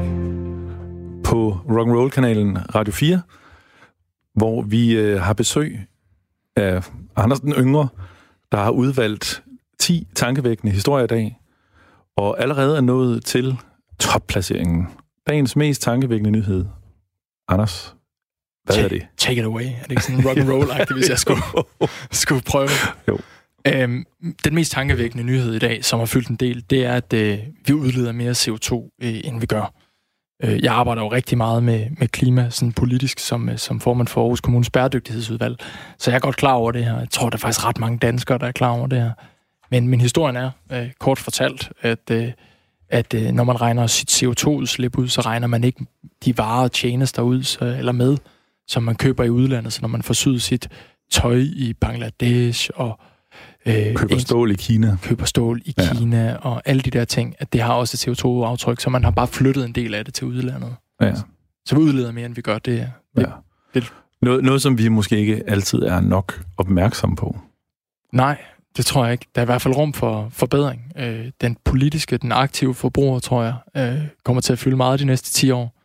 [1.24, 3.22] på Rock'n'Roll-kanalen Radio 4,
[4.34, 5.80] hvor vi øh, har besøg
[6.56, 6.82] af
[7.16, 7.88] Anders den Yngre,
[8.52, 9.42] der har udvalgt
[9.78, 11.38] 10 tankevækkende historier i dag,
[12.16, 13.56] og allerede er nået til
[13.98, 14.88] topplaceringen.
[15.26, 16.64] Dagens mest tankevækkende nyhed.
[17.48, 17.96] Anders,
[18.64, 19.06] hvad take, er det?
[19.16, 19.64] Take it away.
[19.64, 21.42] Er det ikke sådan rock and roll hvis jeg skulle,
[22.22, 22.68] skulle prøve?
[23.08, 23.18] Jo.
[23.66, 24.04] Øhm,
[24.44, 27.38] den mest tankevækkende nyhed i dag, som har fyldt en del, det er, at øh,
[27.66, 29.74] vi udleder mere CO2, øh, end vi gør.
[30.44, 34.08] Øh, jeg arbejder jo rigtig meget med, med klima, sådan politisk, som, øh, som formand
[34.08, 35.56] for Aarhus Kommunes bæredygtighedsudvalg.
[35.98, 36.98] Så jeg er godt klar over det her.
[36.98, 39.12] Jeg tror, der er faktisk ret mange danskere, der er klar over det her.
[39.70, 42.32] Men min historien er, øh, kort fortalt, at, øh,
[42.88, 45.86] at øh, når man regner sit CO2-udslip ud, så regner man ikke
[46.24, 48.16] de varer og tjenester ud så, eller med,
[48.66, 49.72] som man køber i udlandet.
[49.72, 50.68] Så når man får syet sit
[51.10, 53.00] tøj i Bangladesh og
[53.66, 54.96] Øh, køber stål i Kina.
[55.02, 55.94] Køber stål i ja.
[55.94, 59.10] Kina og alle de der ting, at det har også et CO2-aftryk, så man har
[59.10, 60.76] bare flyttet en del af det til udlandet.
[61.00, 61.14] Ja.
[61.66, 62.58] Så vi udleder mere, end vi gør.
[62.58, 63.26] Det, det, ja.
[63.74, 63.92] det,
[64.22, 67.36] noget, noget, som vi måske ikke altid er nok opmærksom på.
[68.12, 68.38] Nej,
[68.76, 69.26] det tror jeg ikke.
[69.34, 70.92] Der er i hvert fald rum for forbedring.
[70.96, 75.04] Øh, den politiske, den aktive forbruger, tror jeg, øh, kommer til at fylde meget de
[75.04, 75.80] næste 10 år.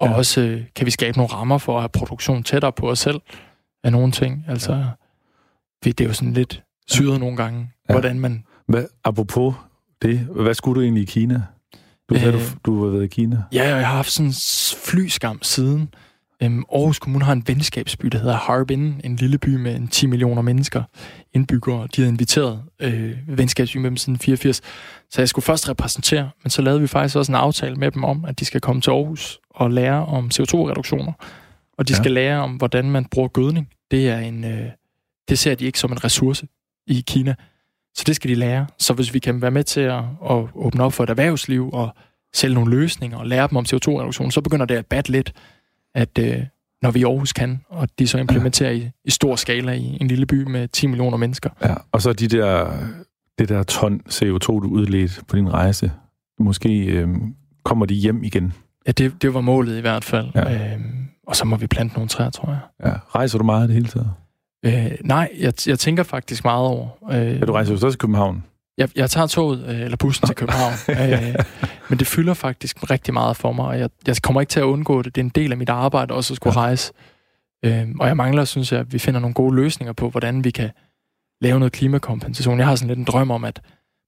[0.00, 0.14] Og ja.
[0.14, 3.20] også øh, kan vi skabe nogle rammer for at have produktion tættere på os selv
[3.84, 4.44] af nogle ting.
[4.48, 4.84] Altså, ja.
[5.84, 7.18] det er jo sådan lidt syret ja.
[7.18, 7.94] nogle gange, ja.
[7.94, 8.44] hvordan man...
[8.68, 9.54] Hvad, apropos
[10.02, 11.42] det, hvad skulle du egentlig i Kina?
[12.08, 13.42] Du sagde, øh, du, du har været i Kina.
[13.52, 14.34] Ja, jeg har haft sådan en
[14.84, 15.94] flyskam siden.
[16.42, 20.06] Øhm, Aarhus Kommune har en venskabsby, der hedder Harbin, en lille by med en 10
[20.06, 20.82] millioner mennesker
[21.32, 21.88] indbyggere.
[21.96, 24.60] De havde inviteret øh, venskabsby med dem siden 84.
[25.10, 28.04] Så jeg skulle først repræsentere, men så lavede vi faktisk også en aftale med dem
[28.04, 31.12] om, at de skal komme til Aarhus og lære om CO2-reduktioner.
[31.78, 31.96] Og de ja.
[31.96, 33.68] skal lære om, hvordan man bruger gødning.
[33.90, 34.44] Det er en...
[34.44, 34.66] Øh,
[35.28, 36.46] det ser de ikke som en ressource
[36.86, 37.34] i Kina.
[37.94, 38.66] Så det skal de lære.
[38.78, 41.94] Så hvis vi kan være med til at, at åbne op for et erhvervsliv og
[42.34, 45.32] sælge nogle løsninger og lære dem om CO2-reduktion, så begynder det at batte lidt,
[45.94, 46.42] at øh,
[46.82, 48.76] når vi i Aarhus kan, og de så implementerer ja.
[48.76, 51.50] i, i stor skala i en lille by med 10 millioner mennesker.
[51.62, 52.70] Ja, og så de der,
[53.38, 55.92] det der ton CO2, du udledte på din rejse,
[56.38, 57.08] måske øh,
[57.64, 58.52] kommer de hjem igen.
[58.86, 60.26] Ja, det, det var målet i hvert fald.
[60.34, 60.74] Ja.
[60.74, 62.60] Øhm, og så må vi plante nogle træer, tror jeg.
[62.84, 62.92] Ja.
[63.14, 64.10] Rejser du meget det hele taget?
[64.64, 66.88] Øh, nej, jeg, jeg tænker faktisk meget over...
[67.12, 68.44] Øh, ja, du rejser jo så til København.
[68.78, 71.34] Jeg, jeg tager toget øh, eller bussen til København, øh,
[71.88, 74.64] men det fylder faktisk rigtig meget for mig, og jeg, jeg kommer ikke til at
[74.64, 75.14] undgå det.
[75.14, 76.64] Det er en del af mit arbejde også at skulle ja.
[76.64, 76.92] rejse.
[77.64, 80.50] Øh, og jeg mangler, synes jeg, at vi finder nogle gode løsninger på, hvordan vi
[80.50, 80.70] kan
[81.40, 82.58] lave noget klimakompensation.
[82.58, 83.60] Jeg har sådan lidt en drøm om, at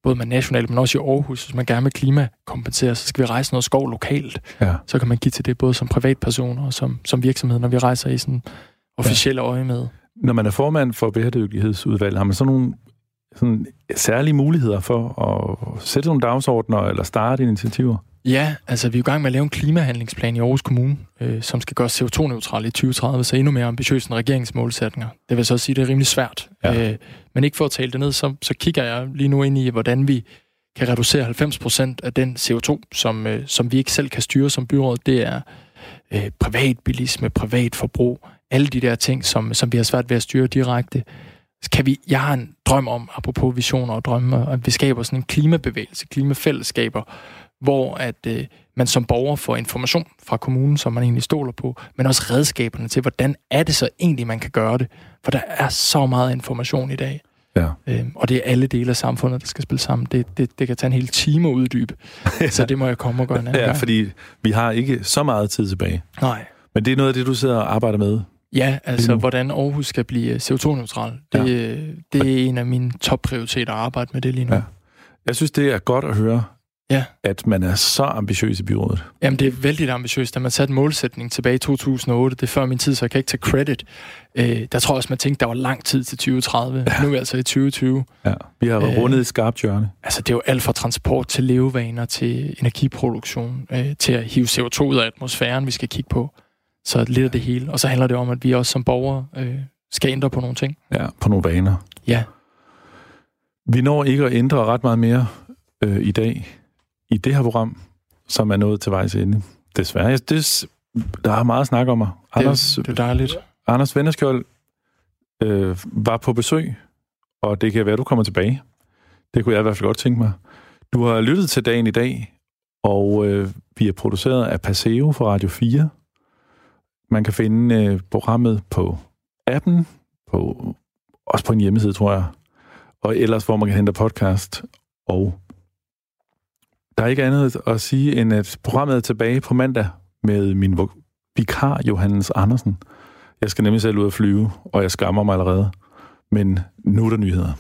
[0.03, 3.27] både med nationalt, men også i Aarhus, hvis man gerne vil klimakompensere, så skal vi
[3.27, 4.41] rejse noget skov lokalt.
[4.61, 4.75] Ja.
[4.87, 7.79] Så kan man give til det både som privatperson og som, som virksomhed, når vi
[7.79, 8.43] rejser i sådan
[8.99, 9.49] officielle ja.
[9.49, 9.87] øje med.
[10.23, 12.75] Når man er formand for bæredygtighedsudvalget, har man så nogle
[13.37, 17.97] sådan særlige muligheder for at sætte nogle dagsordner eller starte initiativer?
[18.25, 21.43] Ja, altså vi er i gang med at lave en klimahandlingsplan i Aarhus Kommune, øh,
[21.43, 25.09] som skal gøre CO2-neutral i 2030, så endnu mere ambitiøs end regeringsmålsætninger.
[25.29, 26.49] Det vil så sige, at det er rimelig svært.
[26.65, 26.91] Ja.
[26.91, 26.97] Øh,
[27.35, 29.69] men ikke for at tale det ned, så, så kigger jeg lige nu ind i,
[29.69, 30.25] hvordan vi
[30.77, 34.51] kan reducere 90 procent af den CO2, som, øh, som vi ikke selv kan styre
[34.51, 34.97] som byråd.
[35.07, 35.41] Det er
[36.13, 40.23] øh, privatbilisme, privat forbrug, alle de der ting, som, som vi har svært ved at
[40.23, 41.03] styre direkte.
[41.73, 45.19] Kan vi, jeg har en drøm om, apropos visioner og drømme, at vi skaber sådan
[45.19, 47.03] en klimabevægelse, klimafællesskaber,
[47.61, 48.45] hvor at øh,
[48.77, 52.89] man som borger får information fra kommunen, som man egentlig stoler på, men også redskaberne
[52.89, 54.87] til, hvordan er det så egentlig, man kan gøre det.
[55.25, 57.21] For der er så meget information i dag.
[57.57, 57.69] Ja.
[57.87, 60.07] Øhm, og det er alle dele af samfundet, der skal spille sammen.
[60.13, 61.95] Det, det, det kan tage en hel time at uddybe.
[62.41, 62.49] ja.
[62.57, 63.79] Så det må jeg komme og gøre en anden Ja, gang.
[63.79, 64.07] fordi
[64.43, 66.03] vi har ikke så meget tid tilbage.
[66.23, 66.45] Nej.
[66.75, 68.21] Men det er noget af det, du sidder og arbejder med
[68.57, 71.13] Ja, altså hvordan Aarhus skal blive øh, CO2-neutral.
[71.33, 71.77] Det, ja.
[72.13, 74.55] det er en af mine topprioriteter at arbejde med det lige nu.
[74.55, 74.63] Ja.
[75.27, 76.45] Jeg synes, det er godt at høre,
[76.91, 77.05] ja.
[77.25, 79.05] at man er så ambitiøs i byrådet.
[79.23, 80.35] Jamen, det er vældig ambitiøst.
[80.35, 83.19] Da man satte målsætning tilbage i 2008, det er før min tid, så jeg kan
[83.19, 83.85] ikke tage credit.
[84.35, 86.79] Øh, der tror jeg også, man tænkte, der var lang tid til 2030.
[86.79, 87.03] Ja.
[87.03, 88.05] Nu er vi altså i 2020.
[88.25, 88.35] Ja.
[88.61, 89.91] Vi har øh, rundet et skarpt hjørne.
[90.03, 94.47] Altså, det er jo alt fra transport til levevaner, til energiproduktion, øh, til at hive
[94.47, 96.31] CO2 ud af atmosfæren, vi skal kigge på.
[96.87, 97.73] Så lidt af det hele.
[97.73, 99.59] Og så handler det om, at vi også som borgere øh,
[99.91, 100.77] skal ændre på nogle ting.
[100.93, 101.77] Ja, på nogle vaner.
[102.07, 102.25] Ja.
[103.69, 105.27] Vi når ikke at ændre ret meget mere
[105.85, 106.49] øh, i dag
[107.11, 107.81] i det her program,
[108.29, 109.43] som er nået til vejs ende.
[109.77, 110.17] Desværre.
[110.17, 110.67] Det,
[111.25, 112.11] der er meget at snakke om mig.
[112.35, 113.37] Anders, det, det er dejligt.
[113.67, 114.45] Anders Vennerskjold
[115.43, 116.75] øh, var på besøg,
[117.43, 118.63] og det kan være, at du kommer tilbage.
[119.35, 120.33] Det kunne jeg i hvert fald godt tænke mig.
[120.93, 122.33] Du har lyttet til dagen i dag,
[122.83, 125.89] og øh, vi er produceret af Paseo for Radio 4.
[127.11, 128.99] Man kan finde øh, programmet på
[129.47, 129.87] appen,
[130.31, 130.75] på,
[131.27, 132.25] også på en hjemmeside, tror jeg,
[133.03, 134.65] og ellers, hvor man kan hente podcast.
[135.09, 135.35] Og
[136.99, 139.87] Der er ikke andet at sige, end at programmet er tilbage på mandag
[140.23, 140.79] med min
[141.37, 142.79] vikar, Johannes Andersen.
[143.41, 145.71] Jeg skal nemlig selv ud og flyve, og jeg skammer mig allerede.
[146.31, 147.53] Men nu er der nyheder.